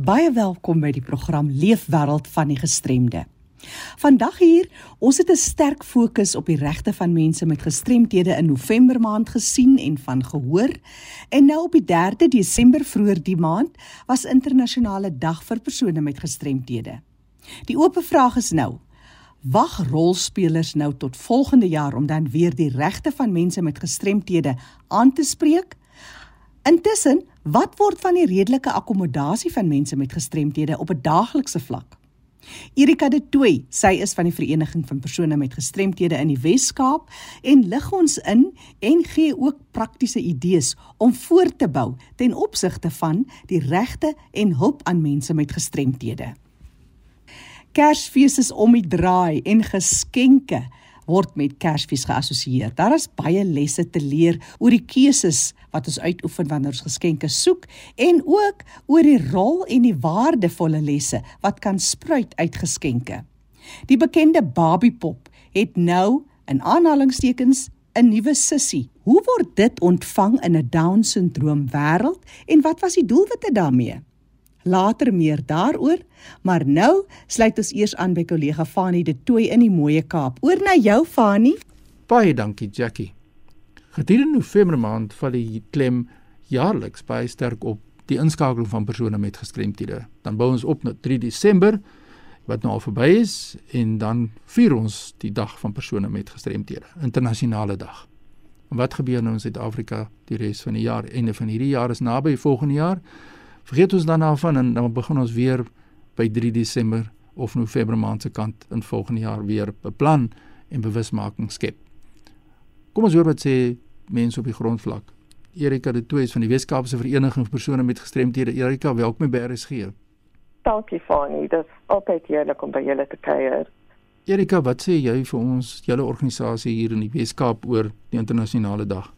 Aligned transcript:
Baie 0.00 0.30
welkom 0.32 0.78
by 0.80 0.94
die 0.96 1.02
program 1.04 1.50
Leefwêreld 1.60 2.28
van 2.32 2.48
die 2.48 2.56
Gestremde. 2.56 3.26
Vandag 4.00 4.38
hier, 4.40 4.68
ons 4.98 5.18
het 5.20 5.28
'n 5.28 5.36
sterk 5.36 5.84
fokus 5.84 6.34
op 6.34 6.46
die 6.46 6.56
regte 6.56 6.92
van 6.92 7.12
mense 7.12 7.46
met 7.46 7.62
gestremthede 7.62 8.32
in 8.36 8.46
November 8.46 9.00
maand 9.00 9.28
gesien 9.28 9.76
en 9.78 9.98
van 9.98 10.24
gehoor. 10.24 10.72
En 11.28 11.44
nou 11.44 11.64
op 11.64 11.72
die 11.72 11.84
3de 11.84 12.28
Desember 12.28 12.84
vroeër 12.84 13.22
die 13.22 13.36
maand 13.36 13.76
was 14.06 14.24
internasionale 14.24 15.18
dag 15.18 15.44
vir 15.44 15.60
persone 15.60 16.00
met 16.00 16.18
gestremthede. 16.18 17.00
Die 17.64 17.78
oop 17.78 17.98
vraag 18.02 18.36
is 18.36 18.50
nou: 18.50 18.78
Wag 19.40 19.88
rolspelers 19.90 20.74
nou 20.74 20.94
tot 20.96 21.16
volgende 21.16 21.68
jaar 21.68 21.94
om 21.94 22.06
dan 22.06 22.30
weer 22.30 22.54
die 22.54 22.70
regte 22.70 23.12
van 23.12 23.32
mense 23.32 23.62
met 23.62 23.78
gestremthede 23.78 24.56
aan 24.88 25.12
te 25.12 25.22
spreek? 25.22 25.76
Intussen, 26.70 27.24
wat 27.42 27.74
word 27.80 27.98
van 27.98 28.14
die 28.14 28.28
redelike 28.30 28.70
akkommodasie 28.70 29.50
van 29.50 29.66
mense 29.66 29.96
met 29.98 30.12
gestremthede 30.14 30.78
op 30.78 30.90
'n 30.90 31.00
daaglikse 31.02 31.60
vlak? 31.60 31.96
Erika 32.74 33.08
de 33.08 33.28
Tooi, 33.28 33.66
sy 33.68 33.98
is 34.00 34.12
van 34.12 34.24
die 34.24 34.34
Vereniging 34.34 34.86
van 34.86 35.00
persone 35.00 35.36
met 35.36 35.54
gestremthede 35.54 36.14
in 36.14 36.28
die 36.28 36.38
Wes-Kaap 36.38 37.10
en 37.42 37.68
lig 37.68 37.92
ons 37.92 38.18
in 38.18 38.56
en 38.78 39.04
gee 39.04 39.38
ook 39.38 39.56
praktiese 39.70 40.20
idees 40.20 40.76
om 40.96 41.14
voort 41.14 41.58
te 41.58 41.68
bou 41.68 41.94
ten 42.16 42.34
opsigte 42.34 42.90
van 42.90 43.26
die 43.46 43.60
regte 43.60 44.14
en 44.30 44.54
hulp 44.54 44.80
aan 44.82 45.00
mense 45.00 45.34
met 45.34 45.52
gestremthede. 45.52 46.34
Kersfees 47.72 48.38
is 48.38 48.52
om 48.52 48.72
die 48.72 48.86
draai 48.86 49.40
en 49.40 49.64
geskenke 49.64 50.68
word 51.10 51.34
met 51.38 51.58
Kersfees 51.62 52.06
geassosieer. 52.08 52.70
Daar 52.78 52.94
is 52.94 53.08
baie 53.18 53.42
lesse 53.44 53.84
te 53.90 54.00
leer 54.02 54.38
oor 54.58 54.74
die 54.74 54.84
keuses 54.84 55.50
wat 55.74 55.88
ons 55.90 56.00
uitoefen 56.00 56.48
wanneer 56.50 56.74
ons 56.74 56.86
geskenke 56.86 57.30
soek 57.30 57.66
en 58.00 58.22
ook 58.26 58.64
oor 58.90 59.06
die 59.06 59.20
rol 59.30 59.64
en 59.66 59.86
die 59.86 59.96
waardevolle 60.06 60.80
lesse 60.84 61.22
wat 61.44 61.60
kan 61.64 61.78
spruit 61.82 62.34
uit 62.38 62.56
geskenke. 62.62 63.22
Die 63.90 63.98
bekende 64.00 64.42
Barbiepop 64.42 65.28
het 65.54 65.76
nou 65.76 66.22
in 66.50 66.62
aanhalingstekens 66.62 67.68
'n 67.94 68.08
nuwe 68.08 68.34
sussie. 68.34 68.88
Hoe 69.02 69.22
word 69.24 69.56
dit 69.56 69.80
ontvang 69.80 70.40
in 70.46 70.56
'n 70.56 70.68
Down-sindroom 70.70 71.66
wêreld 71.70 72.22
en 72.46 72.60
wat 72.60 72.80
was 72.80 72.94
die 72.94 73.04
doelwitte 73.04 73.52
daarmee? 73.52 74.00
Later 74.70 75.10
meer 75.14 75.40
daaroor, 75.46 75.98
maar 76.46 76.62
nou 76.66 77.04
sluit 77.26 77.58
ons 77.58 77.72
eers 77.74 77.94
aan 77.98 78.14
by 78.14 78.22
kollega 78.28 78.64
Fanie 78.64 79.02
de 79.04 79.16
Tooi 79.26 79.48
in 79.50 79.64
die 79.64 79.70
Mooie 79.72 80.02
Kaap. 80.02 80.38
Oor 80.46 80.60
na 80.62 80.76
jou 80.78 81.00
Fanie. 81.06 81.56
Baie 82.10 82.34
dankie 82.34 82.68
Jackie. 82.70 83.10
Gedurende 83.96 84.38
November 84.38 84.78
maand 84.78 85.14
val 85.18 85.34
die 85.34 85.62
klem 85.74 86.04
jaarliks 86.54 87.02
baie 87.06 87.26
sterk 87.30 87.64
op 87.66 87.80
die 88.10 88.18
inskakeling 88.22 88.68
van 88.70 88.86
persone 88.86 89.18
met 89.18 89.40
gestremthede. 89.42 90.04
Dan 90.22 90.38
bou 90.38 90.52
ons 90.54 90.64
op 90.64 90.84
na 90.86 90.94
3 90.94 91.18
Desember 91.26 91.80
wat 92.50 92.62
nou 92.62 92.76
al 92.76 92.84
verby 92.84 93.08
is 93.20 93.34
en 93.74 93.98
dan 93.98 94.28
vier 94.54 94.74
ons 94.74 95.00
die 95.22 95.32
dag 95.34 95.56
van 95.58 95.74
persone 95.74 96.08
met 96.10 96.30
gestremthede, 96.30 96.86
internasionale 97.02 97.76
dag. 97.78 98.06
En 98.70 98.78
wat 98.78 98.94
gebeur 98.94 99.22
nou 99.22 99.34
in 99.34 99.42
Suid-Afrika 99.42 100.06
die 100.30 100.38
res 100.38 100.62
van 100.62 100.78
die 100.78 100.86
jaar? 100.86 101.06
Einde 101.10 101.34
van 101.34 101.50
hierdie 101.50 101.72
jaar 101.74 101.90
is 101.90 102.02
naby 102.02 102.36
volgende 102.38 102.78
jaar. 102.78 103.02
Vergeet 103.64 103.92
ons 103.92 104.04
dan 104.04 104.20
daarvan 104.20 104.56
en 104.56 104.72
dan 104.74 104.92
begin 104.92 105.18
ons 105.18 105.32
weer 105.32 105.64
by 106.16 106.28
3 106.28 106.50
Desember 106.52 107.10
of 107.34 107.54
November 107.54 107.98
maand 107.98 108.22
se 108.22 108.30
kant 108.30 108.66
in 108.70 108.82
volgende 108.82 109.20
jaar 109.20 109.44
weer 109.44 109.72
beplan 109.82 110.30
en 110.68 110.80
bewusmaking 110.80 111.52
skep. 111.52 111.76
Kom 112.92 113.04
ons 113.04 113.14
hoor 113.14 113.24
wat 113.30 113.40
sê 113.46 113.76
mense 114.10 114.40
op 114.40 114.46
die 114.46 114.54
grondvlak. 114.54 115.02
Erika 115.54 115.92
de 115.92 116.06
Toey 116.06 116.22
is 116.22 116.32
van 116.32 116.44
die 116.44 116.50
Weskaapse 116.50 116.98
Vereniging 116.98 117.46
vir 117.46 117.50
persone 117.50 117.82
met 117.82 117.98
gestremthede. 117.98 118.52
Erika, 118.54 118.94
welkom 118.94 119.30
by 119.30 119.44
RSG. 119.50 119.90
Dankie 120.62 121.00
Fanie, 121.06 121.48
dit 121.48 121.58
is 121.64 121.76
altyd 121.86 122.26
heerlik 122.26 122.62
om 122.62 122.70
by 122.70 122.82
julle 122.84 123.06
te 123.08 123.16
kuier. 123.24 123.66
Erika, 124.28 124.60
wat 124.62 124.84
sê 124.84 124.98
jy 125.00 125.16
vir 125.24 125.38
ons 125.40 125.80
julle 125.86 126.04
organisasie 126.04 126.74
hier 126.76 126.92
in 126.94 127.02
die 127.06 127.10
Weskaap 127.14 127.64
oor 127.66 127.90
die 128.12 128.20
internasionale 128.20 128.86
dag? 128.86 129.08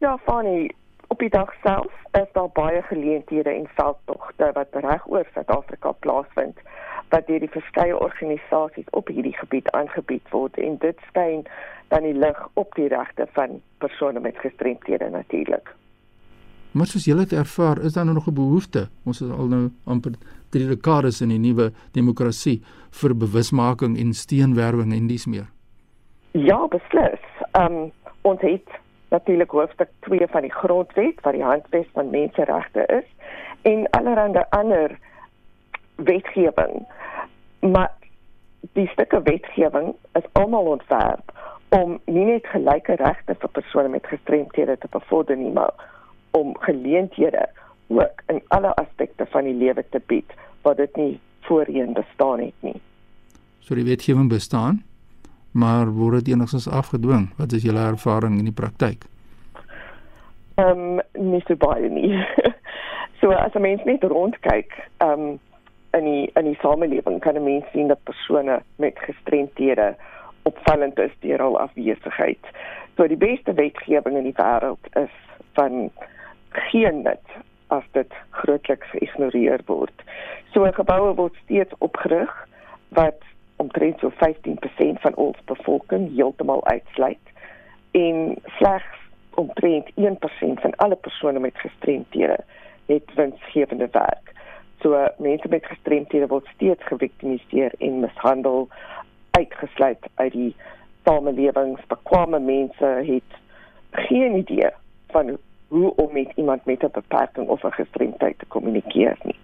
Ja, 0.00 0.14
Fanie, 0.24 0.70
op 1.06 1.18
die 1.18 1.30
dag 1.30 1.52
self 1.62 1.92
is 2.12 2.32
daar 2.32 2.50
baie 2.52 2.82
geleenthede 2.82 3.50
en 3.50 3.68
veldtogte 3.74 4.50
wat 4.52 4.68
reg 4.72 5.06
oor 5.06 5.26
Suid-Afrika 5.34 5.92
plaasvind 5.92 6.58
wat 7.08 7.26
deur 7.26 7.40
die 7.40 7.54
verskeie 7.54 7.98
organisasies 7.98 8.90
op 8.90 9.08
hierdie 9.08 9.36
gebied 9.36 9.70
aangebied 9.70 10.30
word 10.30 10.58
en 10.58 10.78
dit 10.82 10.98
skyn 11.08 11.44
dan 11.88 12.02
die 12.02 12.14
lig 12.14 12.38
op 12.54 12.74
die 12.74 12.88
regte 12.90 13.28
van 13.38 13.60
persone 13.78 14.20
met 14.20 14.38
gestremthede 14.42 15.10
natuurlik. 15.10 15.74
Maar 16.76 16.86
soos 16.86 17.06
julle 17.08 17.24
dit 17.24 17.38
ervaar, 17.38 17.78
is 17.84 17.92
daar 17.92 18.04
nou 18.04 18.14
nog 18.14 18.26
'n 18.28 18.34
behoefte. 18.34 18.88
Ons 19.04 19.20
is 19.20 19.30
al 19.30 19.46
nou 19.46 19.70
amper 19.84 20.12
3 20.50 20.66
dekades 20.66 21.20
in 21.20 21.28
die 21.28 21.38
nuwe 21.38 21.72
demokrasie 21.92 22.62
vir 22.90 23.16
bewusmaking 23.16 23.98
en 23.98 24.12
steenwerwing 24.12 24.92
en 24.92 25.06
dis 25.06 25.26
meer. 25.26 25.46
Ja, 26.32 26.66
beslis. 26.68 27.20
Ehm 27.52 27.72
um, 27.72 27.92
ons 28.22 28.40
het 28.40 28.68
natuurlik 29.08 29.50
hoofstuk 29.50 29.88
2 30.00 30.26
van 30.26 30.42
die 30.42 30.52
grondwet 30.52 31.20
wat 31.20 31.32
die 31.32 31.44
handves 31.44 31.86
van 31.92 32.10
menseregte 32.10 32.86
is 32.86 33.08
en 33.62 33.90
allerlei 33.90 34.44
ander 34.48 34.98
wetgewing. 35.94 36.86
Maar 37.60 37.92
die 38.72 38.88
stukke 38.88 39.22
wetgewing 39.22 39.94
is 40.12 40.26
almal 40.32 40.64
ontwerp 40.64 41.32
om 41.68 41.98
nie 42.04 42.24
net 42.24 42.46
gelyke 42.46 42.94
regte 43.00 43.34
vir 43.34 43.52
persone 43.58 43.88
met 43.88 44.06
gestremthede 44.06 44.78
te 44.78 44.88
bevorder 44.90 45.36
nie, 45.36 45.52
maar 45.52 45.72
om 46.30 46.56
geleenthede 46.62 47.48
ook 47.88 48.22
in 48.26 48.42
alle 48.48 48.74
aspekte 48.74 49.26
van 49.30 49.44
die 49.44 49.54
lewe 49.54 49.84
te 49.90 50.00
bied 50.06 50.34
wat 50.62 50.76
dit 50.76 50.96
nie 50.96 51.20
voorheen 51.46 51.92
bestaan 51.94 52.40
het 52.40 52.54
nie. 52.60 52.80
So 53.60 53.74
die 53.74 53.86
wetgewing 53.86 54.28
bestaan, 54.30 54.82
maar 55.56 55.88
word 55.96 56.24
dit 56.24 56.34
enigstens 56.34 56.68
afgedwing? 56.68 57.30
Wat 57.36 57.52
is 57.52 57.64
julle 57.64 57.80
ervaring 57.80 58.38
in 58.38 58.48
die 58.50 58.58
praktyk? 58.62 59.08
Ehm 60.60 61.00
um, 61.00 61.00
nie 61.32 61.42
so 61.46 61.56
baie 61.56 61.88
nie. 61.88 62.12
so 63.20 63.32
as 63.32 63.54
'n 63.54 63.64
mens 63.64 63.84
net 63.84 64.04
rondkyk, 64.04 64.72
ehm 64.98 65.20
um, 65.20 65.38
in 65.96 66.04
die 66.04 66.30
in 66.34 66.44
die 66.44 66.58
samelewing 66.60 67.20
kan 67.20 67.36
'n 67.36 67.44
mens 67.44 67.64
sien 67.72 67.88
dat 67.88 68.02
persone 68.04 68.62
met 68.76 68.98
gestremthede 68.98 69.96
opvallend 70.42 70.98
is 70.98 71.14
deur 71.20 71.38
hul 71.38 71.60
afwesigheid. 71.60 72.44
So 72.96 73.06
die 73.06 73.16
beste 73.16 73.54
wetgewing 73.54 74.16
in 74.16 74.28
die 74.28 74.36
wêreld 74.36 74.84
is 74.96 75.14
van 75.52 75.90
geen 76.50 77.02
nut 77.02 77.26
as 77.66 77.84
dit 77.92 78.12
grootliks 78.30 78.90
geïgnoreer 78.90 79.60
word. 79.66 80.04
So 80.52 80.68
geboue 80.72 81.14
word 81.14 81.34
steeds 81.44 81.74
opgerig 81.78 82.32
wat 82.88 83.22
omtrent 83.56 83.98
so 83.98 84.10
15% 84.10 85.00
van 85.00 85.14
ons 85.14 85.36
bevolking 85.44 86.14
heeltemal 86.16 86.64
uitsluit 86.64 87.18
en 87.90 88.36
slegs 88.44 89.04
omtrent 89.34 89.90
1% 89.90 90.60
van 90.64 90.76
alle 90.76 90.96
persone 90.96 91.38
met 91.38 91.58
gestremthede 91.58 92.38
het 92.86 93.14
winsgewende 93.14 93.88
werk. 93.92 94.32
So 94.80 95.08
mense 95.18 95.48
met 95.48 95.66
gestremthede 95.66 96.26
word 96.26 96.46
steeds 96.54 96.84
geviktimiseer 96.84 97.72
en 97.78 98.00
mishandel 98.00 98.68
uitgesluit 99.30 100.06
uit 100.14 100.32
die 100.32 100.54
samelewings. 101.04 101.86
Bekwame 101.86 102.38
mense 102.38 102.84
het 102.84 103.40
geen 103.90 104.36
idee 104.36 104.70
van 105.08 105.38
hoe 105.68 105.94
om 105.94 106.12
met 106.12 106.32
iemand 106.34 106.64
met 106.64 106.82
'n 106.82 106.90
beperking 106.92 107.48
of 107.48 107.64
'n 107.64 107.70
gestremdheid 107.70 108.38
te 108.38 108.46
kommunikeer 108.46 109.16
nie. 109.22 109.38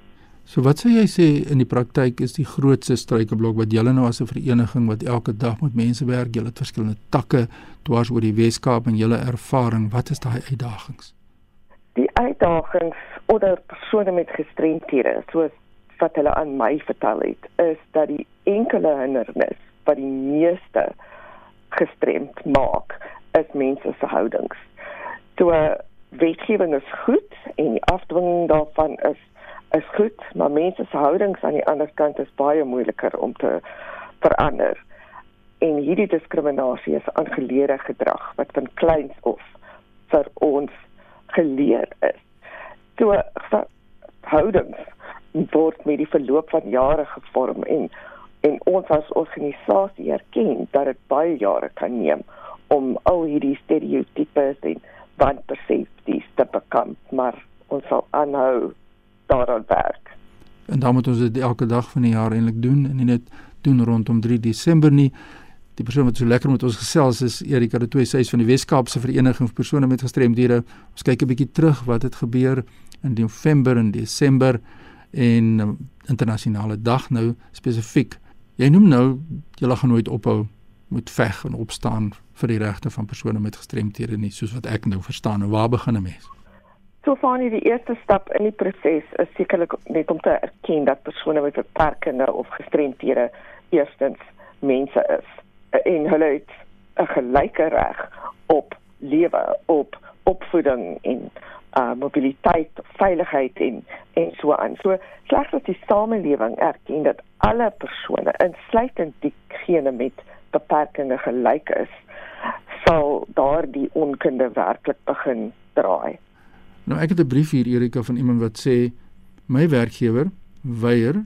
So 0.44 0.62
wat 0.66 0.82
sou 0.82 0.90
jy 0.90 1.04
sê 1.06 1.26
in 1.52 1.60
die 1.62 1.68
praktyk 1.68 2.20
is 2.24 2.34
die 2.34 2.46
grootste 2.46 2.96
struikelblok 2.98 3.60
wat 3.60 3.72
julle 3.72 3.92
nou 3.94 4.08
as 4.08 4.20
'n 4.20 4.26
vereniging 4.26 4.88
wat 4.90 5.02
elke 5.02 5.32
dag 5.32 5.60
met 5.62 5.74
mense 5.74 6.04
werk, 6.04 6.34
julle 6.34 6.50
het 6.50 6.58
verskillende 6.58 6.98
takke 7.10 7.46
dwars 7.86 8.10
oor 8.10 8.20
die 8.20 8.34
Weskaap 8.34 8.86
en 8.86 8.96
julle 8.96 9.16
ervaring, 9.16 9.90
wat 9.92 10.10
is 10.10 10.18
daai 10.18 10.42
uitdagings? 10.50 11.14
Die 11.94 12.10
uitdagings 12.14 12.96
onder 13.26 13.60
persone 13.66 14.12
met 14.12 14.28
gestremthede, 14.30 15.22
soos 15.30 15.50
wat 15.98 16.14
hulle 16.14 16.34
aan 16.34 16.56
my 16.56 16.78
vertel 16.78 17.20
het, 17.20 17.42
is 17.56 17.78
dat 17.92 18.08
die 18.08 18.26
enkele 18.44 18.96
hindernis 18.98 19.58
wat 19.84 19.96
die 19.96 20.14
meeste 20.34 20.92
gestremd 21.68 22.44
maak 22.44 22.98
is 23.38 23.46
mense 23.54 23.94
se 24.00 24.06
houdings. 24.06 24.56
So 25.38 25.50
wetgewing 26.08 26.74
is 26.74 26.88
goed 27.04 27.34
en 27.54 27.70
die 27.70 27.84
afdwinging 27.84 28.48
daarvan 28.48 28.98
is 29.10 29.20
is 29.76 29.88
goed, 29.96 30.24
maar 30.34 30.50
mense 30.50 30.84
se 30.90 30.96
houdings 30.96 31.42
aan 31.42 31.56
die 31.58 31.66
ander 31.66 31.90
kant 31.94 32.18
is 32.18 32.34
baie 32.40 32.64
moeiliker 32.64 33.18
om 33.18 33.32
te 33.32 33.60
verander. 34.20 34.78
En 35.58 35.76
hierdie 35.76 36.06
diskriminasie 36.06 36.96
is 36.96 37.12
aangeleerde 37.12 37.78
gedrag 37.78 38.32
wat 38.36 38.52
van 38.52 38.68
kleins 38.74 39.14
af 39.22 39.42
vir 40.12 40.28
ons 40.34 40.72
geleer 41.26 41.88
is. 42.00 42.20
So 42.98 43.16
houdings 44.20 44.78
word 45.32 45.84
met 45.88 46.00
die 46.02 46.08
verloop 46.08 46.50
van 46.50 46.68
jare 46.68 47.04
gevorm 47.16 47.62
en 47.62 47.90
en 48.42 48.56
ons 48.66 48.88
as 48.90 49.12
organisasie 49.14 50.10
erken 50.12 50.66
dat 50.74 50.88
dit 50.90 50.98
baie 51.12 51.36
jare 51.38 51.70
kan 51.78 51.94
neem 52.02 52.24
om 52.74 52.96
al 53.10 53.22
hierdie 53.30 53.54
stereotypes 53.60 54.64
en 54.70 54.80
wanpersepsies 55.22 56.26
te 56.34 56.46
bekamp 56.56 57.12
maar 57.20 57.38
ons 57.68 57.86
sal 57.88 58.02
aanhou 58.10 58.72
daaraan 59.26 59.64
werk 59.66 60.02
En 60.72 60.78
dan 60.78 60.94
moet 60.94 61.08
ons 61.08 61.18
dit 61.18 61.38
elke 61.38 61.66
dag 61.66 61.90
van 61.90 62.02
die 62.02 62.12
jaar 62.12 62.32
eintlik 62.32 62.62
doen 62.62 62.86
en 62.88 62.96
nie 62.96 63.04
net 63.04 63.28
doen 63.60 63.84
rondom 63.84 64.20
3 64.20 64.40
Desember 64.40 64.92
nie. 64.92 65.12
Die 65.74 65.84
persoon 65.84 66.04
wat 66.04 66.16
so 66.16 66.26
lekker 66.26 66.50
met 66.50 66.62
ons 66.62 66.76
gesels 66.76 67.20
is 67.22 67.40
Erika 67.42 67.78
de 67.78 67.88
Tooy, 67.88 68.04
sy 68.04 68.22
is 68.24 68.30
van 68.32 68.42
die 68.42 68.48
Wes-Kaapse 68.48 69.00
Vereniging 69.00 69.48
vir 69.48 69.56
persone 69.56 69.86
met 69.86 70.04
gestremdhede. 70.04 70.62
Ons 70.92 71.02
kyk 71.02 71.22
'n 71.22 71.26
bietjie 71.26 71.50
terug 71.52 71.84
wat 71.84 72.02
het 72.02 72.14
gebeur 72.14 72.64
in 73.02 73.14
November 73.14 73.76
en 73.76 73.90
Desember 73.90 74.60
en 75.10 75.60
um, 75.60 75.78
internasionale 76.06 76.82
dag 76.82 77.10
nou 77.10 77.34
spesifiek. 77.52 78.18
Jy 78.56 78.68
noem 78.68 78.88
nou 78.88 79.20
jy 79.58 79.76
gaan 79.76 79.88
nooit 79.88 80.08
ophou 80.08 80.46
moet 80.88 81.10
veg 81.10 81.44
en 81.44 81.54
opstaan 81.54 82.12
vir 82.32 82.48
die 82.48 82.58
regte 82.58 82.90
van 82.90 83.06
persone 83.06 83.40
met 83.40 83.56
gestremthede 83.56 84.16
nie 84.16 84.30
soos 84.30 84.52
wat 84.52 84.66
ek 84.66 84.86
nou 84.86 85.02
verstaan 85.02 85.42
en 85.42 85.48
waar 85.48 85.68
begin 85.68 85.96
'n 85.96 86.02
mens? 86.02 86.41
So 87.04 87.16
fanie 87.18 87.48
die 87.50 87.64
eerste 87.66 87.96
stap 88.04 88.28
in 88.38 88.44
die 88.46 88.54
proses 88.54 89.06
is 89.18 89.30
sekerlik 89.34 89.72
net 89.90 90.10
om 90.12 90.20
te 90.22 90.36
erken 90.36 90.84
dat 90.86 91.02
persone 91.02 91.42
met 91.42 91.58
beperkings 91.58 92.30
of 92.30 92.52
gestremthede 92.54 93.24
eerstens 93.74 94.22
mense 94.60 95.02
is 95.16 95.32
en 95.80 96.06
hulle 96.12 96.28
het 96.36 96.52
'n 97.02 97.10
gelyke 97.14 97.66
reg 97.74 97.98
op 98.46 98.78
lewe, 98.98 99.58
op 99.66 99.98
opvoeding 100.22 100.98
en 101.02 101.30
uh 101.80 101.92
mobiliteit, 101.98 102.70
veiligheid 103.02 103.56
en 103.56 103.84
en 104.14 104.30
so 104.38 104.54
aan. 104.54 104.76
So 104.76 104.96
slegs 105.26 105.50
dat 105.50 105.64
die 105.64 105.78
samelewing 105.86 106.56
erken 106.56 107.02
dat 107.02 107.22
alle 107.36 107.72
persone, 107.78 108.34
insluitend 108.38 109.14
diegene 109.18 109.90
met 109.90 110.22
beperkings 110.50 111.22
gelyk 111.22 111.68
is, 111.68 111.94
sal 112.84 113.26
daardie 113.26 113.90
onkunde 113.92 114.50
werklik 114.52 114.98
begin 115.04 115.52
draai. 115.72 116.18
Nou 116.84 117.00
ek 117.00 117.08
het 117.08 117.20
'n 117.20 117.26
brief 117.26 117.50
hier 117.50 117.66
Erika 117.66 118.02
van 118.02 118.16
iemand 118.16 118.40
wat 118.40 118.58
sê 118.58 118.92
my 119.46 119.68
werkgewer 119.68 120.30
weier 120.62 121.24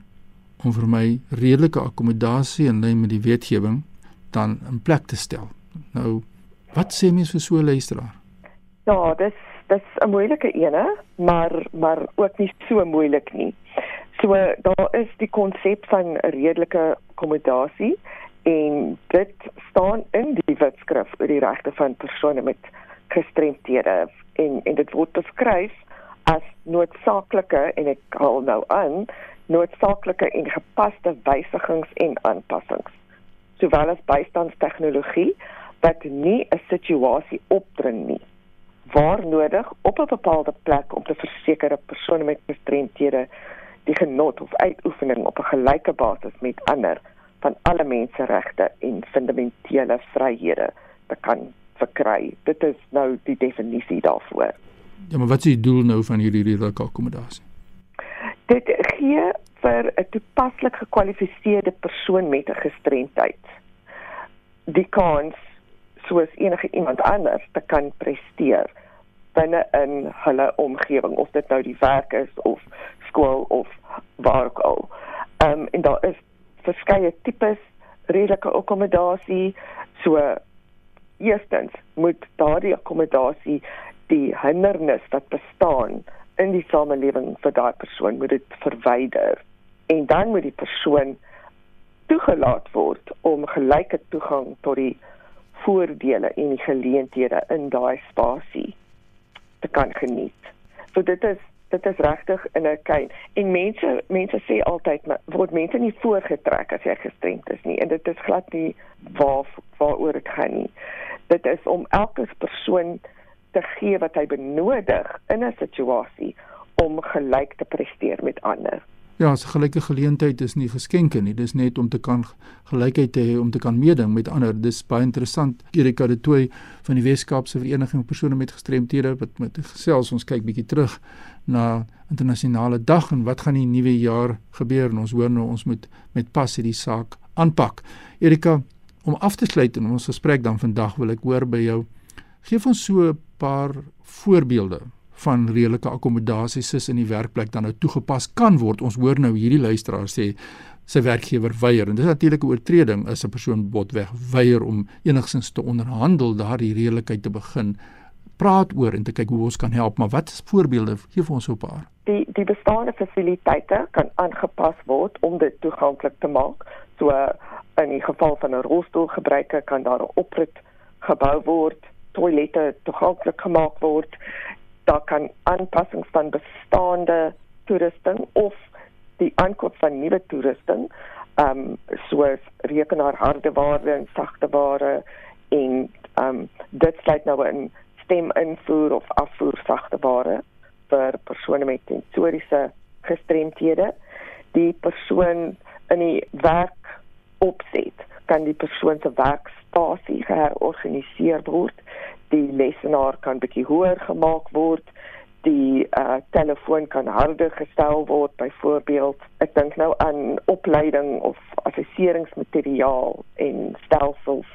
om 0.64 0.72
vir 0.72 0.88
my 0.88 1.20
redelike 1.30 1.80
akkommodasie 1.80 2.66
in 2.66 2.80
lyn 2.80 3.00
met 3.00 3.10
die 3.10 3.20
wetgewing 3.20 3.82
dan 4.30 4.58
in 4.70 4.82
plek 4.82 5.06
te 5.06 5.16
stel. 5.16 5.48
Nou 5.92 6.22
wat 6.74 6.92
sê 6.92 7.12
mens 7.12 7.30
vir 7.30 7.40
so 7.40 7.56
'n 7.56 7.64
luisteraar? 7.64 8.14
Ja, 8.84 9.14
dis 9.14 9.34
dis 9.68 9.86
'n 10.04 10.10
moeilike 10.10 10.50
ene, 10.52 10.96
maar 11.14 11.66
maar 11.72 12.06
ook 12.14 12.38
nie 12.38 12.52
so 12.68 12.84
moeilik 12.84 13.32
nie. 13.32 13.54
So 14.20 14.28
daar 14.62 14.88
is 14.92 15.08
die 15.16 15.30
konsep 15.30 15.86
van 15.88 16.16
redelike 16.16 16.96
akkommodasie 17.10 17.96
en 18.42 18.98
dit 19.06 19.34
staan 19.70 20.04
in 20.10 20.38
die 20.44 20.56
wetskrif 20.58 21.08
oor 21.18 21.26
die 21.26 21.38
regte 21.38 21.72
van 21.72 21.94
persone 21.94 22.42
met 22.42 22.56
gestremthede 23.08 24.08
en 24.32 24.60
en 24.64 24.74
dit 24.74 24.92
word 24.92 25.12
beskryf 25.12 25.72
as 26.24 26.46
noodsaaklike 26.62 27.72
en 27.74 27.86
ek 27.86 28.20
haal 28.20 28.40
nou 28.42 28.62
aan 28.66 29.04
noodsaaklike 29.46 30.30
en 30.30 30.50
gepaste 30.50 31.16
wysigings 31.28 31.92
en 32.06 32.16
aanpassings 32.22 32.92
sowel 33.60 33.92
as 33.94 34.06
bystandstegnologie 34.10 35.32
wat 35.80 36.04
nie 36.04 36.46
'n 36.50 36.60
situasie 36.68 37.40
opdring 37.48 38.06
nie 38.06 38.22
waar 38.92 39.26
nodig 39.26 39.72
op 39.82 39.98
'n 39.98 40.14
bepaalde 40.16 40.54
plek 40.62 40.96
om 40.96 41.04
te 41.04 41.14
verseker 41.14 41.68
dat 41.68 41.86
persone 41.86 42.24
met 42.24 42.40
gestremthede 42.46 43.28
die 43.84 43.96
genot 43.96 44.40
of 44.40 44.54
uitoefening 44.54 45.26
op 45.26 45.38
'n 45.38 45.50
gelyke 45.52 45.92
basis 45.92 46.34
met 46.40 46.64
ander 46.64 47.00
van 47.40 47.54
alle 47.62 47.84
menseregte 47.84 48.70
en 48.78 49.04
fundamentele 49.12 49.98
vryhede 50.12 50.70
te 51.06 51.16
kan 51.20 51.52
verkry. 51.76 52.34
Dit 52.42 52.62
is 52.62 52.76
nou 52.90 53.18
die 53.24 53.36
definisie 53.38 54.00
daarvoor. 54.00 54.54
Ja, 55.08 55.18
maar 55.18 55.26
wat 55.26 55.44
is 55.44 55.52
die 55.54 55.60
doel 55.60 55.82
nou 55.84 56.04
van 56.04 56.18
hierdie 56.18 56.42
redelike 56.42 56.82
akkommodasie? 56.82 57.42
Dit 58.46 58.70
gee 58.96 59.30
vir 59.60 59.92
'n 59.96 60.06
toepaslik 60.10 60.76
gekwalifiseerde 60.76 61.72
persoon 61.80 62.28
met 62.28 62.48
'n 62.48 62.60
gestremdheid 62.62 63.44
die 64.66 64.86
kans 64.90 65.34
soos 66.06 66.28
enige 66.34 66.68
iemand 66.70 67.00
anders 67.00 67.42
te 67.52 67.62
kan 67.66 67.92
presteer 68.02 68.70
binne 69.32 69.62
in 69.72 70.08
hulle 70.24 70.52
omgewing 70.56 71.14
of 71.16 71.30
dit 71.30 71.48
nou 71.48 71.62
die 71.62 71.76
werk 71.80 72.12
is 72.12 72.30
of 72.48 72.60
skool 73.08 73.44
of 73.48 73.68
waar 74.16 74.44
ook 74.44 74.58
al. 74.58 74.88
Ehm 75.36 75.60
um, 75.60 75.66
en 75.70 75.80
daar 75.80 76.04
is 76.04 76.16
verskeie 76.62 77.14
tipes 77.22 77.58
redelike 78.06 78.50
akkommodasie. 78.50 79.54
So 80.02 80.18
eerstens 81.18 81.72
moet 81.94 82.26
daardie 82.36 82.74
akkommodasie 82.74 83.62
die 84.12 84.34
hindernis 84.42 85.02
wat 85.10 85.28
bestaan 85.28 86.02
in 86.42 86.52
die 86.52 86.66
samelewing 86.70 87.34
vir 87.44 87.54
daai 87.56 87.72
persoon 87.82 88.18
moet 88.20 88.34
dit 88.36 88.58
verwyder 88.64 89.40
en 89.92 90.06
dan 90.06 90.34
moet 90.34 90.42
die 90.42 90.58
persoon 90.62 91.16
toegelaat 92.06 92.68
word 92.72 93.12
om 93.26 93.46
gelyke 93.50 93.98
toegang 94.14 94.54
tot 94.66 94.78
die 94.78 94.94
voordele 95.64 96.30
en 96.36 96.54
die 96.54 96.62
geleenthede 96.62 97.42
in 97.54 97.68
daai 97.74 97.98
spasie 98.10 98.74
te 99.64 99.68
kan 99.68 99.94
geniet. 99.98 100.52
So 100.94 101.02
dit 101.02 101.24
is 101.24 101.40
dit 101.68 101.86
is 101.86 101.96
regtig 101.96 102.46
in 102.52 102.66
'n 102.66 102.78
kyn. 102.82 103.10
En 103.32 103.50
mense 103.50 104.02
mense 104.06 104.40
sê 104.48 104.60
altyd 104.62 105.06
maar 105.06 105.20
word 105.24 105.50
mense 105.50 105.78
nie 105.78 105.94
voorgetrek 105.98 106.72
as 106.72 106.82
jy 106.82 106.94
gestremd 106.94 107.50
is 107.50 107.62
nie. 107.62 107.78
En 107.78 107.88
dit 107.88 108.08
is 108.08 108.18
glad 108.18 108.52
nie 108.52 108.76
waar 109.12 109.46
waaroor 109.76 110.12
dit 110.12 110.28
gaan 110.28 110.54
nie. 110.54 110.70
Dit 111.26 111.46
is 111.46 111.62
om 111.62 111.86
elke 111.88 112.28
persoon 112.38 113.00
te 113.50 113.62
gee 113.62 113.98
wat 113.98 114.14
hy 114.14 114.26
benodig 114.26 115.20
in 115.28 115.44
'n 115.44 115.54
situasie 115.58 116.36
om 116.74 117.00
gelyk 117.00 117.54
te 117.54 117.64
presteer 117.64 118.18
met 118.22 118.40
ander 118.40 118.82
Ja, 119.18 119.32
'n 119.32 119.36
gelyke 119.36 119.80
geleentheid 119.80 120.40
is 120.40 120.54
nie 120.54 120.68
geskenke 120.68 121.20
nie. 121.20 121.34
Dis 121.34 121.52
net 121.52 121.78
om 121.78 121.88
te 121.88 121.98
kan 121.98 122.24
gelykheid 122.64 123.12
te 123.12 123.20
hê 123.20 123.38
om 123.40 123.50
te 123.50 123.58
kan 123.58 123.78
meeding 123.78 124.12
met 124.12 124.28
ander. 124.28 124.60
Dis 124.60 124.86
baie 124.86 125.02
interessant. 125.02 125.62
Erika 125.70 126.06
de 126.06 126.20
Tooy 126.20 126.50
van 126.82 126.94
die 126.94 127.04
Wes-Kaapse 127.04 127.58
Vereniging 127.58 128.04
persone 128.04 128.34
met 128.34 128.50
gestremthede 128.50 129.16
wat 129.16 129.38
met 129.38 129.58
gesels 129.62 130.12
ons 130.12 130.24
kyk 130.24 130.44
bietjie 130.44 130.66
terug 130.66 131.00
na 131.44 131.86
internasionale 132.10 132.84
dag 132.84 133.10
en 133.10 133.22
wat 133.22 133.40
gaan 133.40 133.54
die 133.54 133.66
nuwe 133.66 133.98
jaar 133.98 134.38
gebeur 134.50 134.90
en 134.90 134.98
ons 134.98 135.10
hoor 135.10 135.30
nou 135.30 135.48
ons 135.48 135.64
moet 135.64 135.88
met 136.12 136.32
pas 136.32 136.56
hierdie 136.56 136.74
saak 136.74 137.16
aanpak. 137.34 137.82
Erika, 138.18 138.62
om 139.02 139.14
af 139.14 139.36
te 139.36 139.46
sluit 139.46 139.76
in 139.76 139.90
ons 139.90 140.04
gesprek 140.04 140.42
dan 140.42 140.58
vandag 140.58 140.96
wil 140.96 141.10
ek 141.10 141.22
hoor 141.22 141.46
by 141.46 141.58
jou. 141.58 141.86
Geef 142.42 142.66
ons 142.66 142.84
so 142.84 143.08
'n 143.08 143.18
paar 143.38 143.70
voorbeelde 144.02 144.80
van 145.24 145.48
redelike 145.48 145.88
akkommodasies 145.88 146.74
is 146.74 146.88
in 146.88 146.96
die 146.96 147.08
werkplek 147.08 147.52
dan 147.52 147.62
nou 147.62 147.72
toegepas 147.78 148.28
kan 148.34 148.58
word. 148.58 148.82
Ons 148.82 148.98
hoor 149.00 149.20
nou 149.20 149.34
hierdie 149.36 149.60
luisteraar 149.60 150.08
sê 150.12 150.34
sy 150.86 151.02
werkgewer 151.02 151.54
weier. 151.60 151.88
En 151.88 151.96
dit 151.96 152.04
is 152.04 152.12
natuurlik 152.12 152.44
'n 152.44 152.46
oortreding 152.46 153.08
as 153.08 153.24
'n 153.24 153.30
persoon 153.30 153.70
botweg 153.70 154.10
weier 154.32 154.62
om 154.62 154.86
enigsins 155.02 155.50
te 155.50 155.62
onderhandel 155.62 156.36
daardie 156.36 156.74
redelikheid 156.74 157.22
te 157.22 157.30
begin 157.30 157.76
praat 158.36 158.72
oor 158.76 158.92
en 158.92 159.02
te 159.02 159.12
kyk 159.12 159.28
hoe 159.28 159.44
ons 159.44 159.56
kan 159.56 159.72
help. 159.72 159.98
Maar 159.98 160.08
wat 160.08 160.28
is 160.28 160.42
voorbeelde? 160.44 160.96
Gee 161.10 161.22
vir 161.22 161.34
ons 161.34 161.44
so 161.44 161.52
'n 161.52 161.58
paar 161.58 161.86
die 162.06 162.24
die 162.38 162.44
bestaande 162.44 162.92
fasiliteite 162.98 163.86
kan 163.98 164.10
aangepas 164.22 164.78
word 164.90 165.18
om 165.26 165.38
dit 165.42 165.54
toeganklik 165.60 166.14
te 166.22 166.30
maak. 166.30 166.64
So 166.98 167.12
in 167.82 167.92
die 167.92 168.02
geval 168.02 168.36
van 168.40 168.54
'n 168.54 168.66
rolstoelgebruiker 168.68 169.62
kan 169.62 169.82
daar 169.82 170.02
'n 170.02 170.14
oprit 170.14 170.56
gebou 170.98 171.42
word 171.44 171.80
toilette 172.12 172.74
toeganklik 172.82 173.40
gemaak 173.40 173.78
word 173.78 174.16
daar 174.86 175.04
kan 175.04 175.30
aanpassings 175.42 176.08
van 176.14 176.30
bestaande 176.30 177.34
toerusting 177.64 178.26
of 178.32 178.54
die 179.16 179.32
aankoop 179.34 179.76
van 179.82 180.00
nuwe 180.00 180.22
toerusting 180.26 180.88
ehm 181.34 181.58
um, 181.58 181.78
soos 182.08 182.40
rekenaarhardeware 182.56 183.92
en 183.92 184.06
sagteware 184.14 185.02
en 185.48 185.90
ehm 186.14 186.28
um, 186.28 186.48
dit 186.70 186.96
sluit 187.02 187.24
nou 187.24 187.48
in 187.48 187.72
stem 188.04 188.30
invoer 188.32 188.94
of 188.94 189.10
afvoer 189.20 189.60
sagteware 189.66 190.40
vir 190.88 191.18
persone 191.24 191.64
met 191.64 191.80
sensoriese 191.90 192.70
gestremthede. 193.00 193.92
Die 194.52 194.72
persoon 194.80 195.56
in 195.88 195.98
die 195.98 196.26
werk 196.30 197.00
opset 197.38 198.06
kan 198.30 198.44
die 198.44 198.54
persoon 198.54 198.98
se 199.02 199.12
werkspasie 199.16 200.22
georganiseer 200.28 201.42
word 201.46 201.82
die 202.34 202.46
lesenaar 202.60 203.18
kan 203.26 203.42
bietjie 203.42 203.66
hoër 203.68 204.00
gemaak 204.08 204.50
word 204.56 204.94
die 205.46 205.86
uh, 205.98 206.18
telefoon 206.34 206.88
kan 206.90 207.06
harder 207.06 207.52
gestel 207.58 208.06
word 208.10 208.34
byvoorbeeld 208.42 209.26
ek 209.44 209.54
dink 209.58 209.76
nou 209.78 209.92
aan 210.02 210.40
opleiding 210.52 211.20
of 211.30 211.38
assesseringsmateriaal 211.70 213.20
en 213.46 213.76
stelsels 213.84 214.50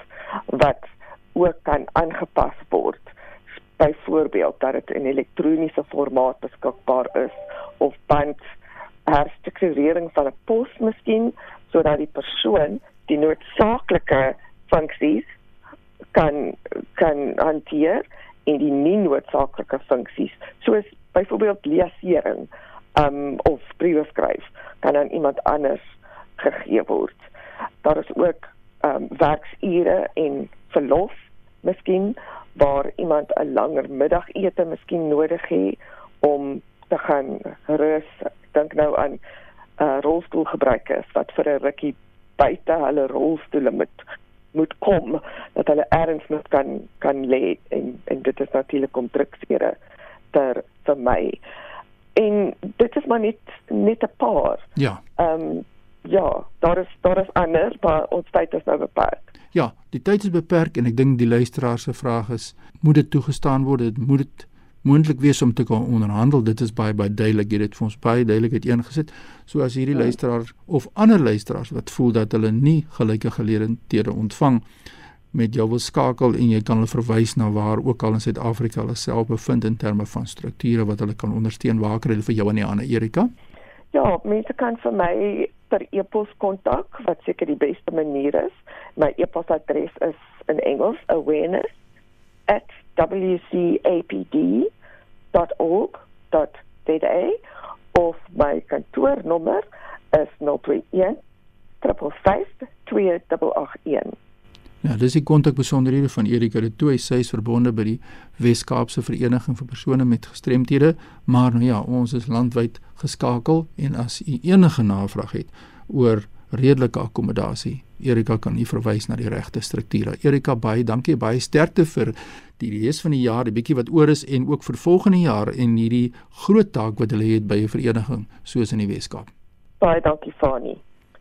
wat 0.63 0.89
ook 1.33 1.57
kan 1.63 1.87
aangepas 1.91 2.53
word. 2.69 3.01
Byvoorbeeld 3.77 4.59
dat 4.59 4.73
dit 4.73 4.91
in 4.91 5.05
elektroniese 5.05 5.83
formaat 5.87 6.39
beskikbaar 6.39 7.09
is 7.13 7.35
of 7.77 7.95
band 8.05 8.37
herstrukturering 9.03 10.09
van 10.13 10.25
'n 10.27 10.35
pos 10.45 10.69
miskien 10.79 11.35
sodat 11.71 11.97
die 11.97 12.11
persoon 12.11 12.79
die 13.05 13.17
noodsaaklike 13.17 14.35
funksies 14.73 15.25
kan 16.11 16.55
kan 16.93 17.33
hanteer 17.37 18.05
en 18.43 18.57
die 18.57 18.71
nie 18.71 18.97
noodsaaklike 18.97 19.79
funksies 19.87 20.33
soos 20.65 20.85
byvoorbeeld 21.13 21.65
leesering 21.65 22.47
um 22.99 23.39
of 23.49 23.61
briewe 23.77 24.05
skryf 24.09 24.47
kan 24.79 24.97
aan 24.97 25.07
iemand 25.07 25.43
anders 25.43 25.83
gegee 26.35 26.83
word. 26.87 27.15
Daar 27.81 27.97
is 27.97 28.15
ook 28.15 28.47
um 28.85 29.07
werksure 29.17 30.09
en 30.13 30.49
verlof 30.67 31.13
miskien 31.61 32.15
waar 32.53 32.91
iemand 32.95 33.31
'n 33.35 33.53
langer 33.53 33.89
middagete 33.89 34.65
miskien 34.65 35.07
nodig 35.07 35.47
het 35.47 35.77
om 36.19 36.61
te 36.87 36.97
gaan 36.97 37.39
rus. 37.65 38.09
Dink 38.51 38.73
nou 38.73 38.97
aan 38.97 39.19
uh 39.81 39.97
rolstoelgebruikers 40.01 41.11
wat 41.13 41.31
vir 41.31 41.47
'n 41.49 41.63
rukkie 41.63 41.95
buite 42.41 42.77
hulle 42.85 43.07
rolstoele 43.13 43.71
moet 43.71 44.05
moet 44.51 44.73
kom 44.83 45.19
dat 45.53 45.67
hulle 45.71 45.85
erns 45.95 46.27
moet 46.27 46.47
kan 46.53 46.79
kan 47.05 47.25
lê 47.33 47.57
en 47.77 47.93
en 48.13 48.21
dit 48.27 48.39
is 48.39 48.53
natuurlik 48.53 48.97
om 48.97 49.09
druksere 49.11 49.75
ter 50.35 50.63
vir 50.87 50.97
my. 50.97 51.21
En 52.19 52.53
dit 52.61 52.95
is 52.95 53.05
maar 53.05 53.19
net 53.19 53.39
net 53.67 54.03
'n 54.03 54.15
paar. 54.17 54.59
Ja. 54.73 55.01
Ehm 55.15 55.41
um, 55.41 55.63
ja, 56.01 56.45
daar 56.59 56.77
is 56.77 56.97
daar 57.01 57.21
is 57.21 57.33
anders, 57.33 57.75
maar 57.81 58.05
ons 58.09 58.25
tyd 58.31 58.53
is 58.53 58.63
nou 58.65 58.77
beperk. 58.77 59.31
Ja, 59.51 59.73
die 59.89 60.01
tyd 60.01 60.23
is 60.23 60.29
beperk 60.29 60.77
en 60.77 60.85
ek 60.85 60.97
dink 60.97 61.17
die 61.19 61.27
luisteraar 61.27 61.79
se 61.79 61.93
vraag 61.93 62.29
is, 62.29 62.55
moet 62.81 62.95
dit 62.95 63.09
toegestaan 63.11 63.63
word? 63.63 63.79
Dit 63.79 63.97
moet 63.97 64.17
dit 64.17 64.47
moontlik 64.81 65.19
wees 65.19 65.41
om 65.41 65.53
te 65.53 65.63
kan 65.63 65.85
onderhandel. 65.85 66.43
Dit 66.43 66.61
is 66.61 66.73
baie 66.73 66.93
baie 66.93 67.13
duidelik. 67.13 67.51
Jy 67.51 67.59
het 67.59 67.69
dit 67.69 67.77
vir 67.77 67.85
ons 67.87 67.99
baie 67.99 68.25
duidelik 68.25 68.53
uiteengesit. 68.53 69.11
So 69.45 69.61
as 69.65 69.77
hierdie 69.77 69.95
ja. 69.95 70.01
luisteraar 70.01 70.49
of 70.65 70.87
ander 70.93 71.19
luisteraars 71.19 71.69
wat 71.75 71.91
voel 71.91 72.11
dat 72.11 72.31
hulle 72.31 72.51
nie 72.51 72.85
gelyke 72.97 73.31
geleenthede 73.31 74.13
ontvang 74.13 74.61
met 75.31 75.55
jou 75.55 75.67
wil 75.69 75.79
skakel 75.79 76.33
en 76.35 76.49
jy 76.51 76.59
kan 76.67 76.81
hulle 76.81 76.91
verwys 76.91 77.37
na 77.39 77.47
waar 77.55 77.79
ook 77.79 78.03
al 78.03 78.17
in 78.17 78.23
Suid-Afrika 78.23 78.81
hulle 78.81 78.97
self 78.99 79.29
bevind 79.29 79.63
in 79.63 79.77
terme 79.77 80.05
van 80.05 80.27
strukture 80.27 80.85
wat 80.85 80.99
hulle 80.99 81.15
kan 81.15 81.31
ondersteun. 81.31 81.79
Waar 81.79 81.99
kry 81.99 82.17
hulle 82.17 82.27
vir 82.27 82.35
jou 82.35 82.49
en 82.49 82.59
die 82.59 82.67
ander 82.67 82.85
Erika? 82.85 83.29
Ja, 83.95 84.17
mense 84.23 84.53
kan 84.59 84.77
vir 84.83 84.95
my 84.95 85.13
per 85.71 85.85
e-pos 85.91 86.27
kontak 86.43 86.99
wat 87.07 87.23
seker 87.25 87.47
die 87.47 87.59
beste 87.59 87.91
manier 87.95 88.35
is. 88.35 88.55
My 88.99 89.13
e-posadres 89.17 89.93
is 90.03 90.19
in 90.51 90.59
Engels 90.67 90.99
awareness@wcapd.org.za 95.31 97.49
of 97.91 98.15
my 98.35 98.63
kantoornommer 98.67 99.63
is 100.11 100.27
021 100.39 101.17
352 101.79 102.67
2881. 102.83 104.17
Ja, 104.81 104.95
dis 104.97 105.13
die 105.13 105.23
kontakbesonderhede 105.23 106.09
van 106.09 106.25
Erika 106.25 106.59
de 106.59 106.71
Tooy. 106.75 106.97
Sy 106.97 107.21
is 107.21 107.29
verbonde 107.29 107.69
by 107.73 107.83
die 107.85 107.97
Wes-Kaapse 108.41 109.03
Vereniging 109.05 109.57
vir 109.57 109.67
persone 109.69 110.05
met 110.05 110.25
gestremthede, 110.25 110.95
maar 111.29 111.53
nou 111.53 111.65
ja, 111.65 111.81
ons 111.81 112.15
is 112.17 112.27
landwyd 112.27 112.79
geskakel 113.03 113.67
en 113.77 113.95
as 113.95 114.21
u 114.25 114.39
enige 114.41 114.81
navraag 114.81 115.35
het 115.37 115.53
oor 115.87 116.25
redelike 116.51 116.99
akkommodasie, 116.99 117.81
Erika 118.03 118.37
kan 118.37 118.57
u 118.59 118.65
verwys 118.65 119.07
na 119.07 119.15
die 119.15 119.29
regte 119.29 119.61
strukture. 119.61 120.15
Erika, 120.23 120.55
baie 120.55 120.83
dankie, 120.83 121.15
baie 121.15 121.39
sterkte 121.39 121.85
vir 121.85 122.13
die 122.61 122.71
res 122.83 123.01
van 123.01 123.15
die 123.15 123.21
jaar, 123.21 123.45
die 123.45 123.55
bietjie 123.55 123.77
wat 123.77 123.89
oor 123.93 124.09
is 124.09 124.23
en 124.25 124.47
ook 124.49 124.63
vir 124.63 124.77
volgende 124.77 125.21
jaar 125.23 125.51
en 125.53 125.77
hierdie 125.77 126.11
groot 126.45 126.71
taak 126.73 126.99
wat 126.99 127.11
hulle 127.11 127.33
het 127.33 127.47
by 127.47 127.61
'n 127.63 127.67
vereniging 127.67 128.27
soos 128.43 128.71
in 128.71 128.79
die 128.79 128.87
Wes-Kaap. 128.87 129.29
Baie 129.79 130.01
dankie 130.01 130.33
Fani. 130.37 130.77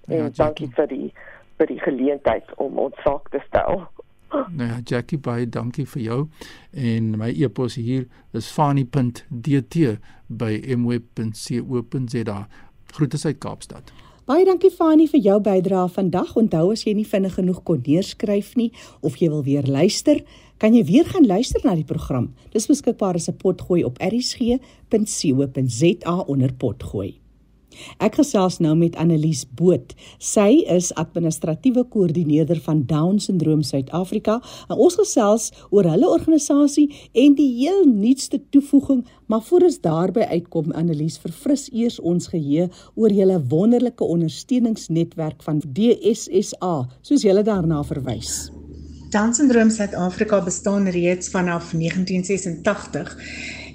En 0.09 0.17
ja, 0.17 0.29
dankie 0.29 0.69
vir 0.77 0.87
die 0.87 1.13
vir 1.59 1.67
die 1.67 1.81
geleentheid 1.81 2.45
om 2.57 2.79
ons 2.79 2.95
saak 3.05 3.31
te 3.31 3.41
stel. 3.47 3.89
Nou 4.31 4.69
ja, 4.69 4.79
Jackie, 4.85 5.19
baie 5.19 5.49
dankie 5.49 5.87
vir 5.87 6.03
jou. 6.03 6.29
En 6.73 7.19
my 7.19 7.31
e-pos 7.35 7.75
hier 7.75 8.07
is 8.33 8.51
fani.dt 8.51 9.97
by 10.29 10.61
mweb.co.za. 10.77 12.39
Groete 12.95 13.19
uit 13.27 13.39
Kaapstad. 13.39 13.93
Baie 14.31 14.45
dankie 14.47 14.71
Fani 14.71 15.09
vir 15.11 15.19
jou 15.25 15.41
bydrae 15.43 15.89
vandag. 15.91 16.37
Onthou 16.39 16.69
as 16.71 16.85
jy 16.87 16.93
nie 16.95 17.03
vinnig 17.13 17.35
genoeg 17.35 17.65
kon 17.67 17.81
neerskryf 17.83 18.53
nie 18.55 18.71
of 19.03 19.17
jy 19.19 19.27
wil 19.33 19.43
weer 19.43 19.67
luister, 19.67 20.23
kan 20.63 20.71
jy 20.77 20.85
weer 20.87 21.03
gaan 21.09 21.27
luister 21.27 21.59
na 21.67 21.75
die 21.75 21.89
program. 21.89 22.31
Dis 22.55 22.71
beskikbaar 22.71 23.19
as 23.19 23.27
'n 23.27 23.35
potgooi 23.43 23.83
op 23.83 23.99
erisg.co.za 23.99 24.55
onder 26.31 26.53
potgooi. 26.55 27.19
Ek 27.99 28.19
gesels 28.21 28.59
nou 28.63 28.75
met 28.79 28.97
Annelies 29.01 29.45
Boot. 29.57 29.95
Sy 30.19 30.63
is 30.71 30.91
administratiewe 31.01 31.85
koördineerder 31.93 32.61
van 32.65 32.85
Down 32.87 33.19
Syndroom 33.19 33.63
Suid-Afrika. 33.67 34.39
Ons 34.69 34.99
gesels 35.01 35.51
oor 35.71 35.89
hulle 35.91 36.09
organisasie 36.09 36.89
en 37.13 37.35
die 37.39 37.49
heel 37.61 37.85
nuutste 37.89 38.41
toevoeging, 38.51 39.05
maar 39.27 39.43
voor 39.47 39.69
ons 39.69 39.81
daarby 39.81 40.27
uitkom, 40.31 40.73
Annelies, 40.73 41.19
verfris 41.23 41.69
eers 41.73 42.01
ons 42.01 42.31
geheue 42.33 42.71
oor 42.95 43.13
julle 43.15 43.41
wonderlike 43.51 44.05
ondersteuningsnetwerk 44.05 45.43
van 45.47 45.61
DSSA, 45.65 46.75
soos 47.03 47.27
julle 47.27 47.45
daarna 47.47 47.83
verwys. 47.87 48.51
Down 49.11 49.33
Syndroom 49.35 49.71
Suid-Afrika 49.75 50.39
bestaan 50.43 50.87
reeds 50.89 51.31
vanaf 51.31 51.73
1986 51.73 53.17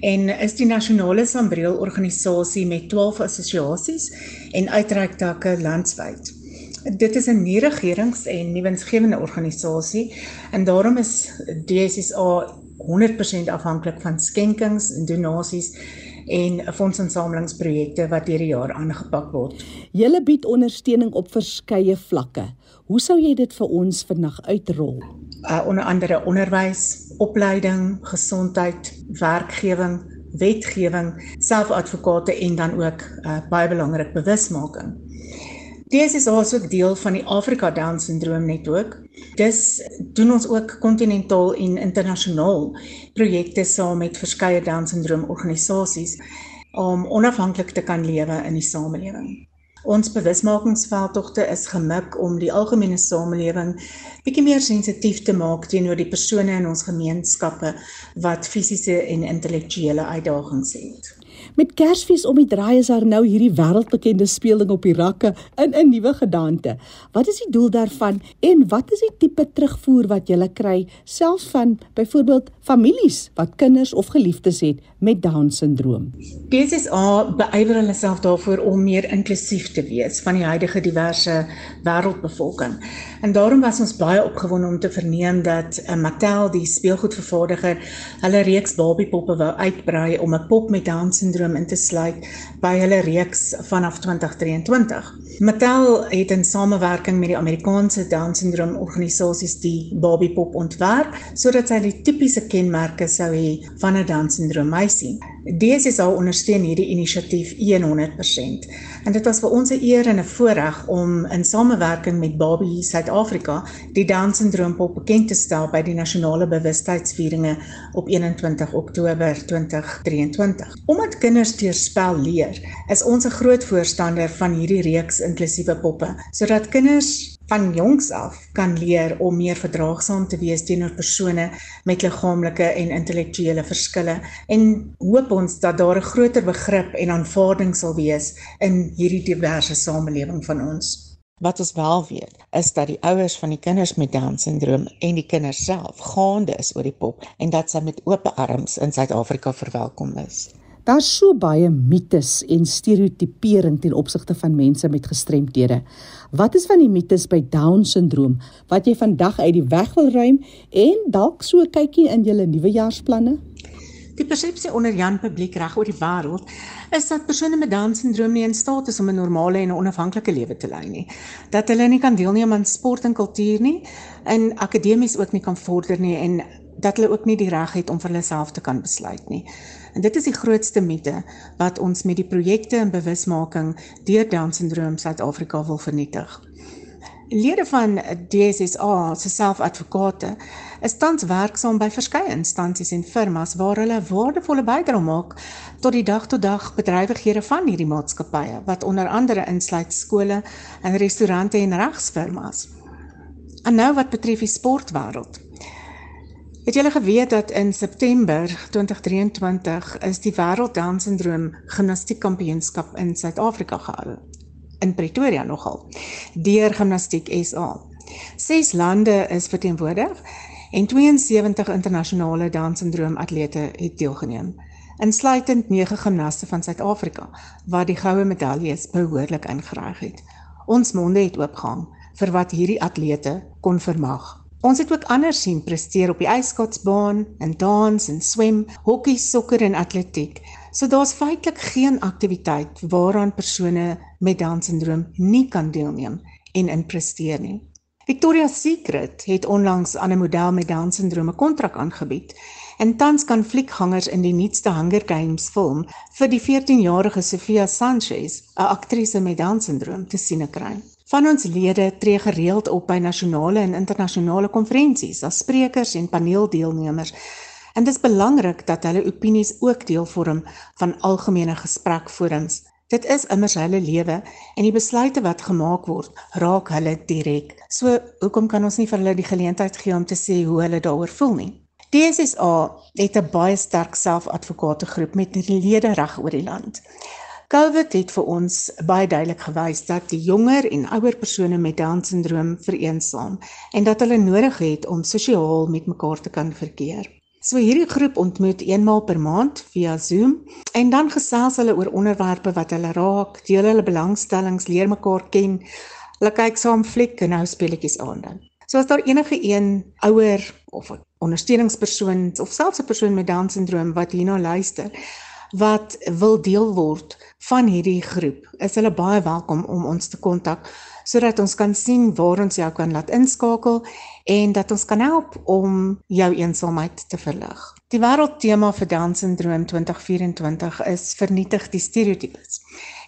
en 0.05 0.29
is 0.29 0.53
die 0.59 0.67
nasionale 0.69 1.25
sambreel 1.25 1.79
organisasie 1.81 2.65
met 2.69 2.89
12 2.91 3.23
assosiasies 3.25 4.09
en 4.53 4.69
uitreiktakke 4.69 5.55
landwyd. 5.61 6.33
Dit 6.97 7.15
is 7.15 7.27
'n 7.27 7.41
nie-regerings- 7.41 8.25
en 8.25 8.51
nie-winsgewende 8.51 9.19
organisasie 9.19 10.13
en 10.51 10.63
daarom 10.63 10.97
is 10.97 11.31
DSSA 11.65 12.53
100% 12.77 13.49
afhanklik 13.49 14.01
van 14.01 14.19
skenkings 14.19 14.91
en 14.91 15.05
donasies 15.05 15.77
en 16.27 16.73
fondsinsamelingsprojekte 16.73 18.07
wat 18.07 18.25
deur 18.25 18.37
die 18.37 18.53
jaar 18.53 18.73
aangepak 18.73 19.31
word. 19.31 19.65
Julle 19.91 20.23
bied 20.23 20.45
ondersteuning 20.45 21.13
op 21.13 21.31
verskeie 21.31 21.97
vlakke. 21.97 22.53
Hoe 22.85 22.99
sou 22.99 23.19
jy 23.21 23.33
dit 23.33 23.53
vir 23.53 23.67
ons 23.67 24.03
vandag 24.03 24.41
uitrol? 24.41 24.99
Uh 25.45 25.61
onder 25.67 25.83
andere 25.83 26.25
onderwys, 26.25 27.13
opleiding, 27.17 27.97
gesondheid, 28.01 29.03
werkgewing, 29.07 30.01
wetgewing, 30.37 31.35
selfadvokate 31.37 32.39
en 32.39 32.55
dan 32.55 32.83
ook 32.83 33.01
uh, 33.21 33.37
baie 33.49 33.67
belangrik 33.67 34.13
bewusmaking. 34.13 34.93
DSS 35.87 36.25
is 36.25 36.53
ook 36.53 36.69
deel 36.69 36.95
van 36.95 37.13
die 37.13 37.25
Afrika 37.25 37.71
Down 37.71 37.99
Syndroom 37.99 38.45
netwerk. 38.45 38.97
Dis 39.35 39.83
doen 40.13 40.31
ons 40.31 40.47
ook 40.47 40.79
kontinentaal 40.79 41.53
en 41.53 41.77
internasionaal 41.77 42.77
projekte 43.13 43.63
saam 43.63 43.97
met 43.97 44.17
verskeie 44.17 44.61
Down 44.61 44.85
Syndroom 44.85 45.29
organisasies 45.29 46.17
om 46.71 47.05
onafhanklik 47.05 47.69
te 47.69 47.83
kan 47.83 48.05
lewe 48.05 48.41
in 48.45 48.53
die 48.53 48.65
samelewing. 48.65 49.47
Ons 49.85 50.09
bewusmakingsveldtogte 50.15 51.43
is 51.53 51.67
gemik 51.69 52.15
om 52.21 52.39
die 52.41 52.49
algemene 52.49 52.97
samelewing 52.97 53.75
bietjie 54.25 54.43
meer 54.45 54.63
sensitief 54.65 55.19
te 55.27 55.35
maak 55.37 55.67
teenoor 55.69 55.99
die 55.99 56.09
persone 56.09 56.55
in 56.57 56.65
ons 56.65 56.87
gemeenskappe 56.87 57.75
wat 58.25 58.49
fisiese 58.49 58.97
en 59.13 59.27
intellektuele 59.29 60.07
uitdagings 60.15 60.73
het. 60.79 61.13
Met 61.55 61.73
Kersfees 61.77 62.25
om 62.25 62.39
die 62.39 62.47
draai 62.49 62.79
is 62.79 62.89
daar 62.89 63.05
nou 63.05 63.21
hierdie 63.27 63.51
wêreldbekende 63.53 64.25
speelding 64.27 64.71
op 64.73 64.87
die 64.87 64.95
rakke 64.97 65.33
in 65.61 65.75
'n 65.75 65.89
nuwe 65.89 66.13
gedagte. 66.13 66.77
Wat 67.11 67.27
is 67.27 67.37
die 67.43 67.51
doel 67.51 67.69
daarvan 67.69 68.21
en 68.39 68.67
wat 68.67 68.91
is 68.91 68.99
die 68.99 69.15
tipe 69.17 69.47
terugvoer 69.53 70.07
wat 70.07 70.27
jy 70.27 70.49
kry 70.53 70.87
selfs 71.03 71.45
van 71.47 71.79
byvoorbeeld 71.93 72.49
families 72.61 73.29
wat 73.35 73.55
kinders 73.55 73.93
of 73.93 74.07
geliefdes 74.07 74.59
het 74.59 74.79
met 75.05 75.21
down 75.23 75.51
syndroom? 75.53 76.09
DSA 76.49 77.35
beywer 77.37 77.79
hulle 77.81 77.95
self 77.97 78.23
daarvoor 78.25 78.63
om 78.65 78.83
meer 78.83 79.07
inklusief 79.11 79.71
te 79.77 79.85
wees 79.85 80.19
van 80.25 80.39
die 80.39 80.47
huidige 80.47 80.81
diverse 80.81 81.37
wêreldbevolking. 81.85 82.75
En 83.21 83.31
daarom 83.37 83.61
was 83.61 83.79
ons 83.79 83.95
baie 83.97 84.23
opgewonde 84.23 84.67
om 84.67 84.79
te 84.79 84.91
verneem 84.91 85.43
dat 85.45 85.79
uh, 85.85 85.95
Mattel, 85.95 86.51
die 86.51 86.65
speelgoedvervaardiger, 86.69 87.79
hulle 88.25 88.43
reeks 88.49 88.75
babiepoppe 88.75 89.37
wou 89.39 89.53
uitbrei 89.55 90.17
om 90.19 90.35
'n 90.35 90.47
pop 90.49 90.69
met 90.69 90.85
down 90.85 91.11
syndroom 91.11 91.45
syndroom 91.45 91.55
in 91.55 91.67
te 91.67 91.75
sluit 91.75 92.25
by 92.61 92.73
hulle 92.79 93.01
reeks 93.05 93.53
vanaf 93.69 93.99
2023. 94.03 95.13
Mattel 95.39 96.05
het 96.09 96.31
in 96.31 96.45
samewerking 96.47 97.19
met 97.19 97.33
die 97.33 97.37
Amerikaanse 97.37 98.05
Down 98.07 98.33
syndroom 98.33 98.75
organisasies 98.79 99.57
die 99.59 99.91
Barbie 99.99 100.31
pop 100.33 100.55
ontwerp 100.55 101.11
sodat 101.33 101.67
sy 101.69 101.81
die 101.83 101.93
tipiese 102.07 102.45
kenmerke 102.47 103.07
sou 103.11 103.31
hê 103.33 103.59
van 103.81 103.97
'n 103.97 104.05
Down 104.07 104.29
meisie. 104.95 105.19
DSSA 105.45 106.07
ondersteun 106.09 106.63
hierdie 106.65 106.87
inisiatief 106.93 107.53
100%. 107.59 108.67
En 109.05 109.13
dit 109.13 109.25
was 109.25 109.39
vir 109.39 109.49
ons 109.49 109.71
'n 109.71 109.79
eer 109.81 110.07
en 110.07 110.19
'n 110.19 110.23
voorreg 110.23 110.87
om 110.87 111.25
in 111.25 111.43
samewerking 111.43 112.19
met 112.19 112.37
Barbie 112.37 112.83
Suid-Afrika 112.83 113.63
die 113.93 114.05
Down 114.05 114.33
syndroom 114.33 114.75
pop 114.75 114.95
bekend 114.95 115.27
te 115.27 115.33
stel 115.33 115.69
by 115.69 115.81
die 115.81 115.93
nasionale 115.93 116.47
bewustheidsvieringe 116.47 117.57
op 117.93 118.07
21 118.07 118.73
Oktober 118.73 119.45
2023. 119.45 120.75
Omdat 120.85 121.17
kinders 121.17 121.55
deur 121.55 121.73
spel 121.73 122.19
leer, 122.19 122.59
is 122.87 123.03
ons 123.03 123.25
'n 123.25 123.29
groot 123.29 123.63
voorstander 123.63 124.29
van 124.29 124.53
hierdie 124.53 124.81
reeks 124.81 125.19
inklusiewe 125.19 125.75
poppe, 125.75 126.15
sodat 126.31 126.69
kinders 126.69 127.34
van 127.47 127.73
jongs 127.73 128.11
af 128.11 128.37
kan 128.57 128.77
leer 128.79 129.15
om 129.19 129.35
meer 129.37 129.55
verdraagsaam 129.55 130.27
te 130.27 130.37
wees 130.41 130.63
teenoor 130.65 130.93
persone 130.97 131.49
met 131.83 132.01
liggaamlike 132.01 132.63
en 132.63 132.93
intellektuele 132.97 133.63
verskille 133.63 134.19
en 134.47 134.63
hoop 134.97 135.31
ons 135.31 135.59
dat 135.59 135.77
daar 135.77 135.97
'n 135.97 136.09
groter 136.11 136.43
begrip 136.43 136.93
en 136.93 137.09
aanvaarding 137.09 137.75
sal 137.75 137.95
wees 137.95 138.33
in 138.59 138.93
hierdie 138.95 139.23
diverse 139.23 139.75
samelewing 139.75 140.45
van 140.45 140.61
ons. 140.61 141.15
Wat 141.41 141.59
ons 141.59 141.73
wel 141.73 142.05
weet, 142.07 142.35
is 142.51 142.73
dat 142.73 142.87
die 142.87 143.01
ouers 143.01 143.37
van 143.37 143.49
die 143.49 143.59
kinders 143.59 143.95
met 143.95 144.11
Down-sindroom 144.11 144.87
en 144.99 145.15
die 145.15 145.25
kinders 145.25 145.65
self 145.65 145.97
gaande 145.99 146.55
is 146.55 146.75
oor 146.75 146.83
die 146.83 146.95
pop 146.95 147.25
en 147.37 147.49
dat 147.49 147.69
sy 147.69 147.79
met 147.79 148.01
oop 148.03 148.27
arms 148.35 148.77
in 148.77 148.91
Suid-Afrika 148.91 149.53
verwelkom 149.53 150.17
is. 150.17 150.49
Daar's 150.85 151.07
so 151.17 151.33
baie 151.33 151.65
mites 151.73 152.43
en 152.45 152.65
stereotipering 152.69 153.79
ten 153.81 153.93
opsigte 153.97 154.35
van 154.37 154.53
mense 154.55 154.89
met 154.89 155.07
gestremthede. 155.09 155.79
Wat 156.29 156.55
is 156.55 156.67
van 156.69 156.77
die 156.77 156.89
mites 156.89 157.25
by 157.31 157.39
Down-sindroom 157.49 158.35
wat 158.69 158.85
jy 158.85 158.93
vandag 158.99 159.39
uit 159.39 159.55
die 159.55 159.65
weg 159.71 159.95
wil 159.97 160.11
ruim 160.13 160.37
en 160.69 160.99
dalk 161.09 161.41
so 161.43 161.65
kykie 161.65 162.05
in 162.13 162.21
julle 162.27 162.45
nuwejaarsplanne? 162.45 163.33
Die 164.15 164.27
persepsie 164.29 164.69
onder 164.71 164.93
Jan 164.95 165.17
publiek 165.19 165.57
reg 165.57 165.73
oor 165.75 165.89
die 165.89 165.97
wêreld 165.97 166.53
is 166.95 167.09
dat 167.09 167.25
persone 167.25 167.57
met 167.57 167.73
Down-sindroom 167.73 168.37
nie 168.37 168.45
in 168.45 168.53
staat 168.53 168.87
is 168.93 168.99
om 169.01 169.09
'n 169.09 169.17
normale 169.17 169.63
en 169.65 169.73
onafhanklike 169.73 170.31
lewe 170.31 170.57
te 170.57 170.67
lei 170.67 170.85
nie. 170.89 171.07
Dat 171.49 171.67
hulle 171.67 171.87
nie 171.87 171.99
kan 171.99 172.15
deelneem 172.15 172.53
aan 172.53 172.65
sport 172.65 173.05
en 173.05 173.13
kultuur 173.13 173.61
nie, 173.61 173.81
en 174.23 174.57
akademies 174.57 175.17
ook 175.17 175.31
nie 175.31 175.41
kan 175.41 175.57
vorder 175.57 175.99
nie 175.99 176.15
en 176.15 176.41
dat 176.77 176.97
hulle 176.97 177.09
ook 177.09 177.25
nie 177.25 177.37
die 177.37 177.49
reg 177.49 177.73
het 177.73 177.89
om 177.89 177.99
vir 177.99 178.11
hulle 178.11 178.23
self 178.23 178.51
te 178.51 178.61
kan 178.61 178.81
besluit 178.81 179.29
nie. 179.29 179.43
En 179.93 180.01
dit 180.01 180.15
is 180.15 180.27
die 180.27 180.35
grootste 180.35 180.81
mite 180.81 181.21
wat 181.57 181.79
ons 181.79 182.03
met 182.03 182.15
die 182.15 182.27
projekte 182.27 182.77
en 182.77 182.91
bewusmaking 182.91 183.75
deur 184.03 184.29
Down-sindroom 184.29 184.97
Suid-Afrika 184.97 185.65
wil 185.65 185.77
vernietig. 185.77 186.41
Lede 187.29 187.65
van 187.65 187.99
DSSA 188.29 189.15
se 189.15 189.29
selfadvokate 189.29 190.35
is 190.81 190.97
tans 190.97 191.23
werksaam 191.23 191.79
by 191.81 191.87
verskeie 191.89 192.29
instansies 192.29 192.91
en 192.93 193.03
firmas 193.03 193.55
waar 193.57 193.81
hulle 193.81 193.97
waardevolle 194.09 194.63
bydrae 194.63 195.01
maak 195.01 195.33
tot 195.81 195.95
die 195.97 196.03
dag-tot-dag 196.05 196.67
bedrywighede 196.77 197.41
van 197.41 197.65
hierdie 197.65 197.89
maatskappye 197.89 198.61
wat 198.67 198.83
onder 198.83 199.09
andere 199.09 199.47
insluit 199.49 199.93
skole 199.93 200.43
en 200.81 200.97
restaurante 201.01 201.57
en 201.57 201.73
regsfirmas. 201.81 202.67
En 203.65 203.75
nou 203.75 203.93
wat 203.97 204.13
betref 204.13 204.45
die 204.45 204.51
sportwêreld. 204.51 205.41
Het 206.65 206.73
julle 206.73 206.91
geweet 206.91 207.29
dat 207.29 207.51
in 207.51 207.73
September 207.73 208.67
2023 208.69 209.97
is 209.97 210.19
die 210.19 210.33
Wêreld 210.33 210.73
Down 210.73 210.99
Syndroom 210.99 211.55
Gimnastiekkampioenskap 211.65 212.97
in 212.97 213.15
Suid-Afrika 213.15 213.77
gehou 213.77 214.15
in 214.79 214.93
Pretoria 214.93 215.43
nogal 215.43 215.85
deur 216.33 216.73
Gimnastiek 216.73 217.29
SA. 217.43 217.81
Ses 218.35 218.71
lande 218.71 219.27
is 219.29 219.47
verteenwoordig 219.47 220.21
en 220.71 220.87
72 220.87 221.69
internasionale 221.69 222.49
Down 222.49 222.75
Syndroom 222.75 223.17
atlete 223.17 223.69
het 223.75 223.97
deelgeneem, 223.97 224.55
insluitend 224.97 225.69
9 225.69 225.97
gimnaste 225.97 226.47
van 226.47 226.63
Suid-Afrika 226.63 227.29
wat 227.65 227.87
die 227.87 227.95
goue 227.95 228.25
medaljes 228.25 228.89
behoorlik 228.89 229.45
ingeryg 229.45 229.99
het. 229.99 230.23
Ons 230.65 230.91
monde 230.91 231.19
het 231.19 231.37
oopgehang 231.37 231.85
vir 232.13 232.31
wat 232.31 232.51
hierdie 232.51 232.81
atlete 232.81 233.43
kon 233.59 233.79
vermag. 233.79 234.44
Ons 234.65 234.79
het 234.81 234.89
ook 234.89 235.03
ander 235.13 235.33
sien 235.33 235.59
presteer 235.61 236.09
op 236.09 236.21
die 236.23 236.27
ijskaatsbaan, 236.27 237.19
in 237.37 237.51
dans 237.61 238.07
en 238.09 238.21
swem, 238.21 238.63
hokkie, 238.87 239.17
sokker 239.21 239.61
en 239.61 239.75
atletiek. 239.77 240.39
So 240.73 240.89
daar's 240.89 241.13
feitelik 241.13 241.59
geen 241.75 241.99
aktiwiteit 242.01 242.81
waaraan 242.89 243.33
persone 243.37 243.99
met 244.19 244.39
Down-sindroom 244.39 245.05
nie 245.21 245.45
kan 245.53 245.69
deelneem 245.71 246.17
en 246.53 246.73
in 246.73 246.85
presteer 246.85 247.39
nie. 247.41 247.59
Victoria's 248.09 248.57
Secret 248.61 249.27
het 249.29 249.45
onlangs 249.45 249.97
aan 249.97 250.11
'n 250.11 250.17
model 250.17 250.51
met 250.51 250.67
Down-sindroom 250.67 251.29
'n 251.29 251.35
kontrak 251.35 251.77
aangebied. 251.77 252.33
En 252.77 252.97
tans 252.97 253.23
kan 253.23 253.43
fliekgangers 253.43 254.07
in 254.07 254.21
die 254.21 254.33
nuutste 254.33 254.69
Hunger 254.75 255.03
Games 255.05 255.47
film 255.49 255.85
vir 256.17 256.27
die 256.27 256.41
14-jarige 256.43 257.21
Sofia 257.23 257.67
Sanchez, 257.67 258.41
'n 258.57 258.67
aktrise 258.67 259.21
met 259.21 259.37
Down-sindroom, 259.37 260.07
te 260.07 260.17
sien 260.17 260.49
kry. 260.49 260.75
Van 261.05 261.27
ons 261.27 261.43
lede 261.43 261.97
tree 261.97 262.19
gereeld 262.19 262.67
op 262.67 262.87
by 262.87 262.97
nasionale 262.97 263.59
en 263.59 263.73
internasionale 263.73 264.49
konferensies 264.49 265.23
as 265.23 265.37
sprekers 265.37 265.95
en 265.95 266.09
paneeldeelnemers. 266.09 267.13
En 267.73 267.83
dit 267.83 267.93
is 267.93 268.01
belangrik 268.01 268.67
dat 268.67 268.83
hulle 268.83 269.05
opinies 269.05 269.55
ook 269.59 269.87
deel 269.87 270.05
vorm 270.05 270.43
van 270.75 270.99
algemene 270.99 271.55
gesprekforums. 271.55 272.63
Dit 272.87 273.05
is 273.05 273.25
immers 273.25 273.53
hulle 273.53 273.81
lewe 273.81 274.21
en 274.55 274.63
die 274.63 274.71
besluite 274.71 275.21
wat 275.21 275.41
gemaak 275.41 275.85
word, 275.85 276.11
raak 276.31 276.69
hulle 276.69 276.99
direk. 277.05 277.55
So, 277.69 277.99
hoekom 278.19 278.47
kan 278.47 278.63
ons 278.63 278.77
nie 278.77 278.87
vir 278.87 278.97
hulle 278.97 279.15
die 279.15 279.31
geleentheid 279.31 279.77
gee 279.77 279.95
om 279.95 280.05
te 280.05 280.15
sê 280.15 280.43
hoe 280.43 280.61
hulle 280.61 280.79
daaroor 280.79 281.09
voel 281.09 281.33
nie? 281.35 281.64
DSSA 281.89 282.71
het 282.93 283.17
'n 283.17 283.29
baie 283.31 283.55
sterk 283.55 283.95
selfadvokate 283.95 284.85
groep 284.85 285.15
met 285.15 285.35
lede 285.35 285.93
reg 285.93 286.19
oor 286.19 286.29
die 286.29 286.43
land. 286.43 286.81
COVID 287.47 287.93
het 287.93 288.11
vir 288.11 288.23
ons 288.23 288.55
baie 288.85 289.07
duidelik 289.07 289.43
gewys 289.45 289.83
dat 289.85 290.09
die 290.09 290.19
jonger 290.19 290.65
en 290.71 290.87
ouer 290.97 291.15
persone 291.15 291.57
met 291.61 291.77
Down-sindroom 291.77 292.55
vereensaam 292.65 293.37
en 293.71 293.83
dat 293.83 293.99
hulle 293.99 294.17
nodig 294.17 294.57
het 294.57 294.87
om 294.89 295.03
sosiaal 295.03 295.67
met 295.69 295.85
mekaar 295.85 296.21
te 296.21 296.29
kan 296.29 296.49
verkeer. 296.53 297.05
So 297.45 297.61
hierdie 297.61 297.85
groep 297.85 298.17
ontmoet 298.17 298.65
eenmaal 298.65 299.03
per 299.05 299.19
maand 299.21 299.61
via 299.75 299.97
Zoom 300.01 300.39
en 300.73 300.89
dan 300.89 301.11
gesels 301.13 301.61
hulle 301.61 301.77
oor 301.77 301.93
onderwerpe 301.93 302.55
wat 302.57 302.73
hulle 302.73 302.91
raak, 302.97 303.43
deel 303.45 303.69
hulle 303.69 303.85
belangstellings, 303.85 304.65
leer 304.67 304.89
mekaar 304.89 305.29
ken. 305.29 305.59
Hulle 306.17 306.33
kyk 306.33 306.57
saam 306.57 306.83
fliek 306.83 307.21
en 307.21 307.37
hou 307.37 307.45
speletjies 307.45 307.99
aan 308.01 308.25
dan. 308.25 308.41
So 308.65 308.81
as 308.81 308.89
daar 308.89 309.05
enige 309.05 309.37
een 309.37 309.93
ouer 310.01 310.41
of 310.73 310.89
'n 310.89 311.04
ondersteuningspersoon 311.25 312.31
of 312.41 312.51
selfs 312.51 312.81
'n 312.81 312.85
persoon 312.85 313.13
met 313.13 313.27
Down-sindroom 313.27 313.93
wat 313.93 314.11
hierna 314.11 314.39
luister, 314.39 314.89
wat 315.51 315.97
wil 316.19 316.41
deel 316.41 316.73
word 316.73 317.17
van 317.37 317.67
hierdie 317.67 318.01
groep, 318.01 318.47
is 318.57 318.75
hulle 318.75 318.91
baie 318.91 319.21
welkom 319.21 319.63
om 319.65 319.85
ons 319.85 320.07
te 320.07 320.17
kontak 320.17 320.69
sodat 321.05 321.39
ons 321.39 321.53
kan 321.55 321.75
sien 321.77 322.07
waar 322.17 322.41
ons 322.41 322.55
jou 322.57 322.69
kan 322.73 322.91
laat 322.91 323.11
inskakel 323.13 323.83
en 324.25 324.51
dat 324.51 324.71
ons 324.71 324.85
kan 324.89 324.99
help 324.99 325.35
om 325.43 325.99
jou 326.07 326.31
eensaamheid 326.33 327.03
te 327.09 327.17
verlig. 327.21 327.61
Die 327.93 328.01
wêreldtema 328.01 328.71
vir 328.73 328.89
Down-sindroom 328.89 329.67
2024 329.69 330.81
is 330.89 331.13
vernietig 331.19 331.69
die 331.69 331.79
stereotypes. 331.79 332.57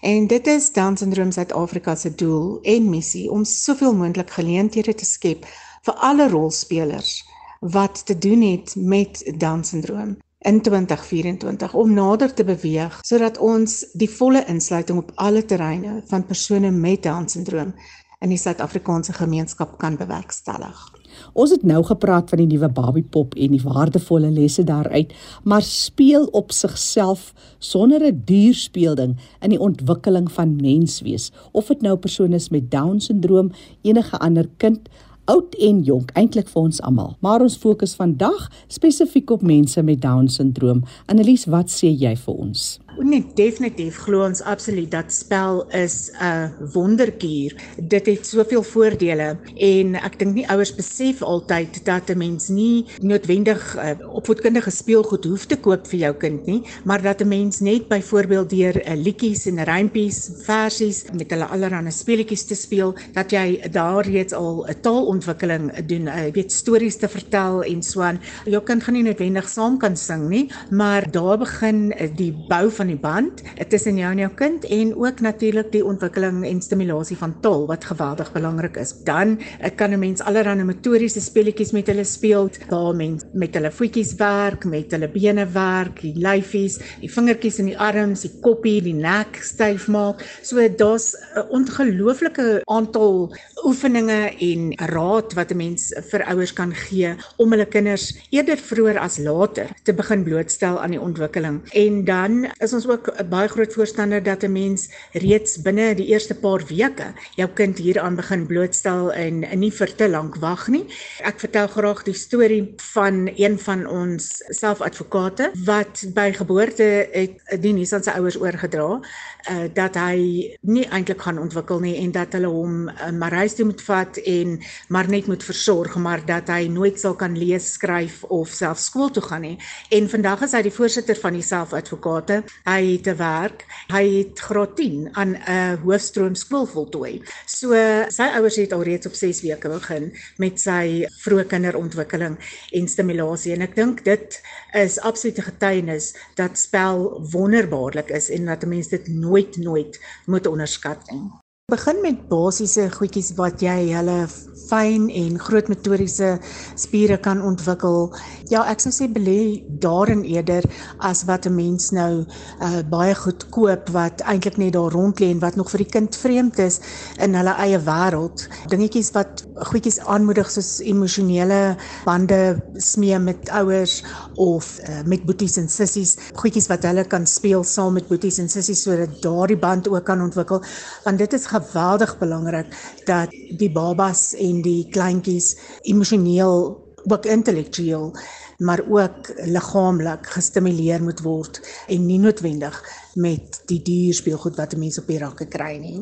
En 0.05 0.27
dit 0.29 0.47
is 0.47 0.69
Down-sindroom 0.71 1.31
Suid-Afrika 1.33 1.95
se 1.95 2.13
doel 2.15 2.59
en 2.61 2.89
missie 2.89 3.25
om 3.33 3.45
soveel 3.45 3.97
moontlik 3.97 4.29
geleenthede 4.37 4.93
te 4.93 5.05
skep 5.05 5.49
vir 5.87 5.97
alle 6.05 6.29
rolspelers 6.29 7.23
wat 7.59 8.05
te 8.05 8.17
doen 8.17 8.41
het 8.41 8.75
met 8.75 9.33
Down-sindroom 9.37 10.17
in 10.39 10.61
2024 10.61 11.73
om 11.73 11.93
nader 11.93 12.33
te 12.33 12.43
beweeg 12.43 12.99
sodat 13.01 13.37
ons 13.37 13.85
die 13.93 14.09
volle 14.09 14.45
insluiting 14.45 14.99
op 14.99 15.11
alle 15.15 15.45
terreine 15.45 16.01
van 16.05 16.25
persone 16.25 16.71
met 16.71 17.03
Down-sindroom 17.03 17.73
in 18.19 18.29
die 18.29 18.37
Suid-Afrikaanse 18.41 19.13
gemeenskap 19.13 19.77
kan 19.77 19.97
bewerkstellig. 19.97 20.97
Ons 21.33 21.51
het 21.53 21.63
nou 21.65 21.83
gepraat 21.85 22.29
van 22.29 22.41
die 22.41 22.49
nuwe 22.49 22.69
Babiepop 22.69 23.35
en 23.37 23.53
die 23.55 23.61
waardevolle 23.63 24.29
lesse 24.33 24.63
daaruit, 24.67 25.13
maar 25.43 25.65
speel 25.65 26.27
op 26.37 26.51
sigself 26.51 27.33
sonder 27.59 28.01
'n 28.05 28.21
duur 28.25 28.53
speelding 28.53 29.17
in 29.41 29.49
die 29.49 29.59
ontwikkeling 29.59 30.31
van 30.31 30.55
menswees, 30.55 31.31
of 31.51 31.67
dit 31.67 31.81
nou 31.81 31.97
persone 31.97 32.35
is 32.35 32.49
met 32.49 32.71
Down-sindroom, 32.71 33.51
enige 33.81 34.17
ander 34.17 34.49
kind 34.57 34.89
oud 35.31 35.55
en 35.69 35.83
jonk, 35.83 36.11
eintlik 36.19 36.49
vir 36.51 36.61
ons 36.61 36.81
almal. 36.87 37.15
Maar 37.25 37.45
ons 37.45 37.59
fokus 37.59 37.95
vandag 37.99 38.47
spesifiek 38.71 39.31
op 39.35 39.45
mense 39.45 39.83
met 39.83 40.01
Down-sindroom. 40.01 40.83
Annelies, 41.11 41.45
wat 41.51 41.71
sê 41.73 41.91
jy 41.91 42.15
vir 42.25 42.43
ons? 42.47 42.67
Nee, 42.97 43.21
definitief 43.37 43.99
glo 44.07 44.23
ons 44.25 44.39
absoluut 44.41 44.89
dat 44.89 45.13
spel 45.13 45.67
is 45.69 46.09
'n 46.17 46.49
wonderkuur. 46.73 47.53
Dit 47.77 48.05
het 48.05 48.25
soveel 48.25 48.63
voordele 48.63 49.37
en 49.55 49.95
ek 49.95 50.19
dink 50.19 50.33
nie 50.33 50.49
ouers 50.49 50.75
besef 50.75 51.21
altyd 51.21 51.85
dat 51.85 52.09
'n 52.09 52.17
mens 52.17 52.47
nie 52.47 52.85
noodwendig 53.01 53.75
uh, 53.75 54.15
opvoedkundige 54.15 54.71
speelgoed 54.71 55.25
hoef 55.25 55.45
te 55.45 55.57
koop 55.57 55.87
vir 55.87 55.99
jou 55.99 56.13
kind 56.13 56.45
nie, 56.45 56.61
maar 56.83 57.01
dat 57.01 57.21
'n 57.21 57.27
mens 57.27 57.59
net 57.59 57.87
byvoorbeeld 57.87 58.49
deur 58.49 58.75
'n 58.75 58.97
uh, 58.97 59.03
liedjies 59.03 59.45
en 59.45 59.63
rympies, 59.63 60.29
versies 60.45 61.05
met 61.13 61.29
hulle 61.29 61.45
allerlei 61.45 61.91
speletjies 61.91 62.45
te 62.45 62.55
speel, 62.55 62.95
dat 63.13 63.31
jy 63.31 63.61
daar 63.71 64.05
reeds 64.05 64.33
al 64.33 64.65
'n 64.65 64.81
taalontwikkeling 64.81 65.85
doen, 65.85 66.07
uh, 66.07 66.31
weet 66.33 66.51
stories 66.51 66.97
te 66.97 67.07
vertel 67.07 67.63
en 67.63 67.83
so 67.83 68.01
aan. 68.01 68.19
Jou 68.45 68.63
kind 68.63 68.83
gaan 68.83 68.93
nie 68.93 69.03
noodwendig 69.03 69.49
saam 69.49 69.77
kan 69.77 69.95
sing 69.97 70.29
nie, 70.29 70.49
maar 70.69 71.11
daar 71.11 71.37
begin 71.37 71.93
uh, 72.01 72.09
die 72.15 72.33
bou 72.47 72.71
van 72.71 72.86
van 72.87 72.95
die 72.95 73.01
band 73.01 73.41
tussen 73.69 73.97
jou 73.99 74.09
en 74.13 74.21
jou 74.21 74.29
kind 74.39 74.65
en 74.71 74.93
ook 74.95 75.19
natuurlik 75.23 75.71
die 75.73 75.83
ontwikkeling 75.85 76.43
en 76.47 76.61
stimulasie 76.63 77.17
van 77.19 77.33
tol 77.43 77.65
wat 77.67 77.85
geweldig 77.89 78.31
belangrik 78.31 78.77
is. 78.79 78.93
Dan 79.03 79.37
eh, 79.59 79.71
kan 79.75 79.91
'n 79.91 79.99
mens 79.99 80.21
allerlei 80.21 80.63
motoriese 80.63 81.21
speletjies 81.21 81.71
met 81.71 81.87
hulle 81.87 82.03
speel, 82.03 82.49
waar 82.69 82.95
mens 82.95 83.23
met 83.33 83.53
hulle 83.53 83.71
voetjies 83.71 84.15
werk, 84.15 84.65
met 84.65 84.91
hulle 84.91 85.07
bene 85.07 85.45
werk, 85.45 86.01
die 86.01 86.13
lyfies, 86.15 86.79
die 87.01 87.11
vingertjies 87.11 87.59
in 87.59 87.65
die 87.65 87.77
arms, 87.77 88.21
die 88.21 88.39
koppie, 88.41 88.81
die 88.81 88.93
nek 88.93 89.39
styf 89.41 89.87
maak. 89.87 90.23
So 90.41 90.67
daar's 90.69 91.15
'n 91.35 91.47
ongelooflike 91.49 92.61
aantal 92.65 93.35
oefeninge 93.65 94.31
en 94.39 94.73
raad 94.75 95.33
wat 95.33 95.51
'n 95.51 95.57
mens 95.57 95.93
vir 96.09 96.23
ouers 96.23 96.53
kan 96.53 96.73
gee 96.73 97.15
om 97.37 97.51
hulle 97.51 97.65
kinders 97.65 98.15
eerder 98.29 98.57
vroeër 98.57 98.99
as 98.99 99.17
later 99.17 99.67
te 99.83 99.93
begin 99.93 100.23
blootstel 100.23 100.79
aan 100.79 100.91
die 100.91 101.01
ontwikkeling. 101.01 101.61
En 101.73 102.05
dan 102.05 102.47
is 102.59 102.73
ons 102.77 102.87
ook 102.87 103.09
'n 103.09 103.29
baie 103.29 103.49
groot 103.49 103.73
voorstander 103.73 104.23
dat 104.23 104.43
'n 104.43 104.51
mens 104.51 104.89
reeds 105.13 105.61
binne 105.61 105.95
die 105.95 106.07
eerste 106.13 106.35
paar 106.35 106.61
weke 106.67 107.13
jou 107.35 107.49
kind 107.53 107.77
hieraan 107.77 108.15
begin 108.15 108.45
blootstel 108.45 109.11
en 109.13 109.45
nie 109.59 109.71
vir 109.71 109.95
te 109.95 110.09
lank 110.09 110.35
wag 110.35 110.67
nie. 110.67 110.85
Ek 111.23 111.39
vertel 111.39 111.67
graag 111.67 112.03
die 112.03 112.13
storie 112.13 112.73
van 112.93 113.29
een 113.35 113.59
van 113.59 113.87
ons 113.87 114.43
selfadvokate 114.49 115.51
wat 115.65 116.05
by 116.13 116.31
geboorte 116.33 117.09
het 117.11 117.61
die 117.61 117.73
nuus 117.73 117.93
aan 117.93 118.03
sy 118.03 118.11
ouers 118.11 118.39
oorgedra 118.39 119.01
uh, 119.49 119.67
dat 119.73 119.95
hy 119.95 120.17
nie 120.61 120.85
eintlik 120.89 121.21
gaan 121.21 121.39
ontwikkel 121.39 121.79
nie 121.79 121.95
en 122.03 122.11
dat 122.11 122.33
hulle 122.33 122.51
hom 122.51 122.89
uh, 122.89 123.11
maar 123.11 123.33
huis 123.33 123.55
toe 123.55 123.65
moet 123.65 123.81
vat 123.81 124.17
en 124.17 124.59
maar 124.87 125.09
net 125.09 125.27
moet 125.27 125.43
versorg 125.43 125.95
maar 125.95 126.25
dat 126.25 126.47
hy 126.47 126.67
nooit 126.67 126.99
sal 126.99 127.15
kan 127.15 127.37
lees, 127.37 127.73
skryf 127.73 128.23
of 128.23 128.49
self 128.49 128.79
skool 128.79 129.09
toe 129.09 129.23
gaan 129.23 129.41
nie. 129.41 129.57
En 129.89 130.09
vandag 130.09 130.41
is 130.47 130.55
hy 130.55 130.61
die 130.67 130.73
voorsitter 130.73 131.17
van 131.19 131.37
die 131.37 131.45
selfadvokate. 131.45 132.41
Hy 132.67 132.83
het 132.83 133.03
te 133.07 133.13
werk. 133.15 133.63
Hy 133.93 134.03
het 134.17 134.39
graad 134.43 134.75
10 134.75 135.07
aan 135.15 135.35
'n 135.37 135.77
hoofstroom 135.83 136.35
skool 136.35 136.65
voltooi. 136.67 137.23
So 137.45 137.71
sy 138.11 138.27
ouers 138.35 138.59
het 138.59 138.73
alreeds 138.73 139.07
op 139.07 139.13
6 139.13 139.41
weke 139.41 139.69
begin 139.69 140.11
met 140.37 140.59
sy 140.59 141.07
vroeë 141.23 141.47
kinderontwikkeling 141.47 142.37
en 142.71 142.87
stimulasie 142.87 143.53
en 143.53 143.61
ek 143.61 143.75
dink 143.75 144.03
dit 144.03 144.41
is 144.73 144.99
absolute 144.99 145.41
getuienis 145.41 146.13
dat 146.35 146.59
spel 146.59 147.23
wonderbaarlik 147.31 148.09
is 148.09 148.29
en 148.29 148.45
dat 148.45 148.63
'n 148.63 148.69
mens 148.69 148.87
dit 148.87 149.07
nooit 149.07 149.57
nooit 149.57 149.99
moet 150.25 150.47
onderskat 150.47 151.11
nie. 151.11 151.46
Begin 151.71 151.97
met 152.01 152.19
basiese 152.29 152.85
goedjies 152.93 153.33
wat 153.35 153.59
jy 153.59 153.89
hulle 153.89 154.21
fyn 154.67 155.07
en 155.11 155.37
groot 155.39 155.69
motoriese 155.71 156.37
spiere 156.79 157.17
kan 157.23 157.41
ontwikkel. 157.43 158.11
Ja, 158.51 158.63
ek 158.71 158.83
sou 158.83 158.91
sê 158.95 159.07
belê 159.11 159.63
daarin 159.83 160.23
eerder 160.27 160.63
as 161.03 161.25
wat 161.27 161.47
'n 161.47 161.55
mens 161.55 161.91
nou 161.91 162.23
uh, 162.23 162.81
baie 162.91 163.15
goed 163.15 163.49
koop 163.51 163.89
wat 163.95 164.21
eintlik 164.23 164.57
net 164.57 164.73
daar 164.73 164.91
rond 164.91 165.19
lê 165.19 165.31
en 165.31 165.39
wat 165.39 165.55
nog 165.55 165.71
vir 165.71 165.83
die 165.83 165.91
kind 165.95 166.15
vreemd 166.15 166.59
is 166.59 166.79
in 167.19 167.35
hulle 167.35 167.53
eie 167.63 167.79
wêreld. 167.79 168.47
Dingetjies 168.71 169.11
wat 169.11 169.43
goedjies 169.71 169.99
aanmoedig 169.99 170.51
soos 170.51 170.79
emosionele 170.79 171.77
bande 172.05 172.61
smee 172.77 173.19
met 173.19 173.49
ouers 173.49 174.03
of 174.35 174.79
uh, 174.87 175.03
met 175.05 175.25
boeties 175.25 175.57
en 175.57 175.69
sissies, 175.69 176.17
goedjies 176.35 176.67
wat 176.67 176.83
hulle 176.83 177.03
kan 177.03 177.25
speel 177.25 177.63
saam 177.63 177.93
met 177.93 178.07
boeties 178.07 178.39
en 178.39 178.49
sissies 178.49 178.83
sodat 178.83 179.21
daardie 179.21 179.57
band 179.57 179.87
ook 179.87 180.05
kan 180.05 180.21
ontwikkel. 180.21 180.63
Want 181.03 181.17
dit 181.17 181.33
is 181.33 181.45
geweldig 181.57 182.17
belangrik 182.17 182.73
dat 183.05 183.33
die 183.57 183.71
babas 183.71 184.33
en 184.33 184.61
die 184.61 184.87
kleintjies 184.93 185.55
emosioneel 185.81 186.85
ook 187.07 187.25
intellektueel 187.25 188.11
maar 188.57 188.81
ook 188.89 189.31
liggaamlik 189.45 190.27
gestimuleer 190.27 191.03
moet 191.03 191.21
word 191.21 191.61
en 191.87 192.05
nie 192.05 192.19
noodwendig 192.19 192.77
met 193.13 193.61
die 193.65 193.81
duur 193.81 194.13
speelgoed 194.13 194.55
wat 194.57 194.77
mense 194.77 195.01
op 195.01 195.07
die 195.07 195.19
rakke 195.21 195.45
kry 195.45 195.75
nie. 195.77 195.99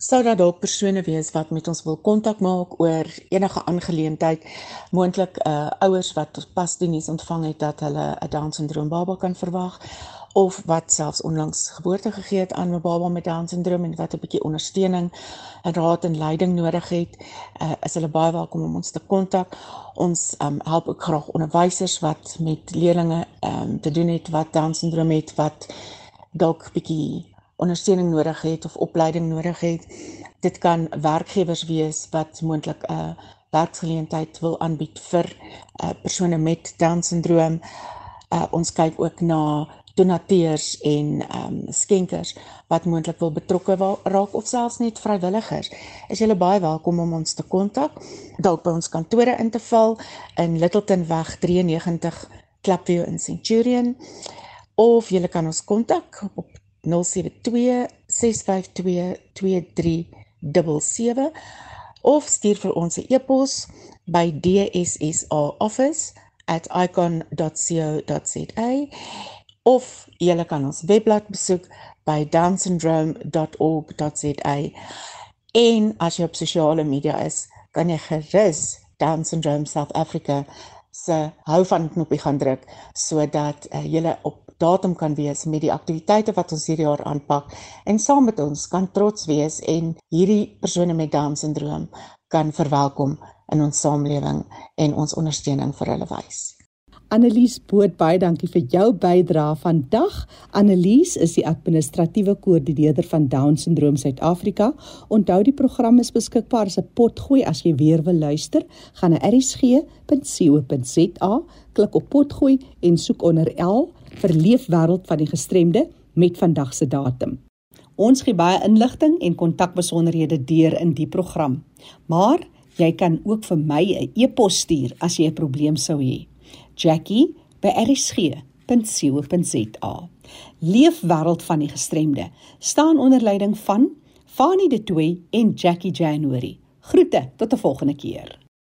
Sou 0.00 0.22
daar 0.24 0.36
dalk 0.36 0.62
persone 0.62 1.02
wees 1.04 1.28
wat 1.34 1.50
met 1.52 1.66
ons 1.68 1.82
wil 1.84 1.98
kontak 2.00 2.38
maak 2.40 2.78
oor 2.80 3.08
enige 3.28 3.64
aangeleentheid, 3.68 4.46
moontlik 4.96 5.36
uh 5.46 5.68
ouers 5.86 6.14
wat 6.16 6.40
pas 6.56 6.76
die 6.80 6.88
nuus 6.88 7.10
ontvang 7.12 7.44
het 7.50 7.58
dat 7.58 7.80
hulle 7.84 8.16
'n 8.16 8.30
Down 8.30 8.50
syndroom 8.52 8.88
baba 8.88 9.16
kan 9.16 9.36
verwag 9.36 9.76
of 10.32 10.62
wat 10.64 10.92
selfs 10.92 11.22
onlangs 11.22 11.68
geboorte 11.70 12.12
gegee 12.12 12.38
het 12.38 12.52
aan 12.52 12.74
'n 12.74 12.80
baba 12.80 13.08
met 13.08 13.24
Down 13.24 13.46
syndroom 13.46 13.84
en 13.84 13.94
wat 13.94 14.14
'n 14.14 14.18
bietjie 14.18 14.44
ondersteuning 14.44 15.12
en 15.62 15.74
raad 15.74 16.04
en 16.04 16.18
leiding 16.18 16.54
nodig 16.54 16.88
het, 16.88 17.16
uh, 17.62 17.72
is 17.80 17.94
hulle 17.94 18.08
baie 18.08 18.32
welkom 18.32 18.62
om 18.62 18.74
ons 18.74 18.90
te 18.90 19.00
kontak. 19.00 19.56
Ons 19.94 20.34
um, 20.38 20.58
help 20.62 20.88
ook 20.88 21.02
graag 21.02 21.26
onderwysers 21.26 21.98
wat 21.98 22.36
met 22.38 22.74
leerders 22.74 23.26
um, 23.40 23.80
te 23.80 23.90
doen 23.90 24.08
het 24.08 24.28
wat 24.28 24.52
Down 24.52 24.72
syndroom 24.72 25.10
het 25.10 25.34
wat 25.34 25.66
dalk 26.30 26.70
bietjie 26.72 27.34
ondersteuning 27.56 28.10
nodig 28.10 28.42
het 28.42 28.64
of 28.64 28.76
opleiding 28.76 29.28
nodig 29.28 29.60
het. 29.60 29.86
Dit 30.40 30.58
kan 30.58 30.88
werkgewers 31.00 31.64
wees 31.64 32.06
wat 32.10 32.40
moontlik 32.40 32.82
'n 32.82 32.92
uh, 32.92 33.10
werksgeleentheid 33.50 34.38
wil 34.38 34.60
aanbied 34.60 35.00
vir 35.00 35.36
uh, 35.84 35.90
persone 36.02 36.38
met 36.38 36.74
Down 36.76 37.02
syndroom. 37.02 37.60
Uh, 38.30 38.44
ons 38.50 38.72
kyk 38.72 39.00
ook 39.00 39.20
na 39.20 39.66
donateurs 40.00 40.72
en 40.80 41.20
ehm 41.28 41.46
um, 41.46 41.72
skenkers 41.72 42.34
wat 42.72 42.84
moontlik 42.88 43.18
wil 43.20 43.32
betrokke 43.36 43.76
raak 44.02 44.34
of 44.34 44.46
selfs 44.46 44.78
net 44.78 44.98
vrywilligers. 44.98 45.70
Is 46.08 46.18
julle 46.22 46.36
baie 46.36 46.60
welkom 46.60 47.00
om 47.00 47.12
ons 47.20 47.34
te 47.34 47.42
kontak. 47.42 47.92
Dalk 48.38 48.62
by 48.64 48.70
ons 48.78 48.88
kantore 48.88 49.36
in 49.38 49.50
te 49.50 49.60
val 49.70 49.98
in 50.36 50.58
Littleton 50.58 51.06
weg 51.08 51.38
93 51.38 52.28
Klapview 52.60 53.06
in 53.06 53.18
Centurion 53.18 53.96
of 54.80 55.08
julle 55.08 55.28
kan 55.28 55.46
ons 55.46 55.64
kontak 55.64 56.22
op 56.34 56.46
072 56.80 57.86
652 58.06 59.16
2377 59.32 61.30
of 62.00 62.24
stuur 62.24 62.56
vir 62.56 62.72
ons 62.72 62.96
'n 62.98 63.04
e-pos 63.08 63.66
by 64.04 64.32
dssa@icon.co.za 64.40 65.40
of 69.70 70.10
jy 70.18 70.34
kan 70.50 70.66
ons 70.66 70.82
webblad 70.90 71.30
besoek 71.30 71.70
by 72.08 72.24
downsyndrome.org.za 72.34 74.56
en 75.60 75.82
as 76.06 76.16
jy 76.18 76.24
op 76.26 76.38
sosiale 76.38 76.84
media 76.84 77.14
is, 77.26 77.36
kan 77.74 77.90
jy 77.90 77.98
gerus 78.08 78.60
Down 79.00 79.24
Syndrome 79.24 79.66
South 79.66 79.92
Africa 79.96 80.44
se 80.92 81.30
hou 81.46 81.64
van 81.64 81.88
knoppie 81.94 82.20
gaan 82.20 82.38
druk 82.38 82.66
sodat 82.98 83.66
uh, 83.70 83.84
jy 83.86 84.02
op 84.28 84.42
datum 84.60 84.94
kan 84.94 85.14
wees 85.16 85.46
met 85.48 85.62
die 85.64 85.72
aktiwiteite 85.72 86.34
wat 86.36 86.52
ons 86.52 86.66
hierdie 86.68 86.84
jaar 86.84 87.00
aanpak 87.08 87.54
en 87.88 87.98
saam 87.98 88.26
met 88.28 88.40
ons 88.44 88.66
kan 88.68 88.90
trots 88.92 89.24
wees 89.30 89.60
en 89.64 89.94
hierdie 90.12 90.58
persone 90.60 90.94
met 90.94 91.12
Down 91.12 91.36
syndroom 91.36 91.88
kan 92.28 92.52
verwelkom 92.52 93.16
in 93.52 93.64
ons 93.64 93.80
samelewing 93.80 94.44
en 94.76 94.94
ons 94.94 95.16
ondersteuning 95.18 95.72
vir 95.78 95.94
hulle 95.94 96.10
wys. 96.10 96.59
Annelies 97.10 97.56
Boot 97.66 97.96
baie 97.98 98.20
dankie 98.22 98.46
vir 98.52 98.62
jou 98.70 98.92
bydrae 99.02 99.56
vandag. 99.58 100.18
Annelies 100.54 101.16
is 101.18 101.32
die 101.34 101.42
administratiewe 101.48 102.36
koördineerder 102.44 103.02
van 103.10 103.24
Down 103.32 103.56
Syndroom 103.58 103.96
Suid-Afrika. 103.98 104.68
Onthou 105.10 105.42
die 105.42 105.54
program 105.58 105.98
is 105.98 106.14
beskikbaar 106.14 106.70
as 106.70 106.78
'n 106.78 106.86
potgooi 106.94 107.42
as 107.42 107.62
jy 107.66 107.74
weer 107.74 108.02
wil 108.06 108.14
luister. 108.14 108.62
Gaan 109.00 109.10
na 109.10 109.18
erisg.co.za, 109.26 109.82
klik 111.72 111.94
op 111.94 112.08
potgooi 112.08 112.58
en 112.80 112.96
soek 112.96 113.22
onder 113.22 113.52
L 113.58 113.90
vir 114.22 114.30
Leefwêreld 114.30 115.06
van 115.06 115.18
die 115.18 115.26
gestremde 115.26 115.88
met 116.14 116.38
vandag 116.38 116.74
se 116.74 116.86
datum. 116.86 117.38
Ons 117.96 118.22
gee 118.22 118.34
baie 118.34 118.64
inligting 118.64 119.18
en 119.20 119.34
kontakbesonderhede 119.34 120.44
deur 120.44 120.80
in 120.80 120.92
die 120.94 121.08
program. 121.08 121.64
Maar 122.06 122.38
jy 122.76 122.92
kan 122.92 123.20
ook 123.24 123.44
vir 123.44 123.56
my 123.58 123.82
'n 123.82 124.10
e-pos 124.14 124.58
stuur 124.58 124.92
as 125.00 125.16
jy 125.16 125.26
'n 125.26 125.34
probleem 125.34 125.76
sou 125.76 125.98
hê. 125.98 126.30
Jackie 126.80 127.36
by 127.60 127.68
rsg.co.za. 127.68 128.38
Leefwêreld 130.58 131.42
van 131.42 131.58
die 131.58 131.68
gestremde 131.68 132.30
staan 132.58 132.98
onder 132.98 133.20
leiding 133.22 133.58
van 133.58 133.90
Fanie 134.24 134.68
De 134.68 134.82
Tooy 134.82 135.20
en 135.30 135.50
Jackie 135.50 135.92
January. 135.92 136.58
Groete 136.80 137.30
tot 137.36 137.52
'n 137.52 137.56
volgende 137.56 137.96
keer. 137.96 138.39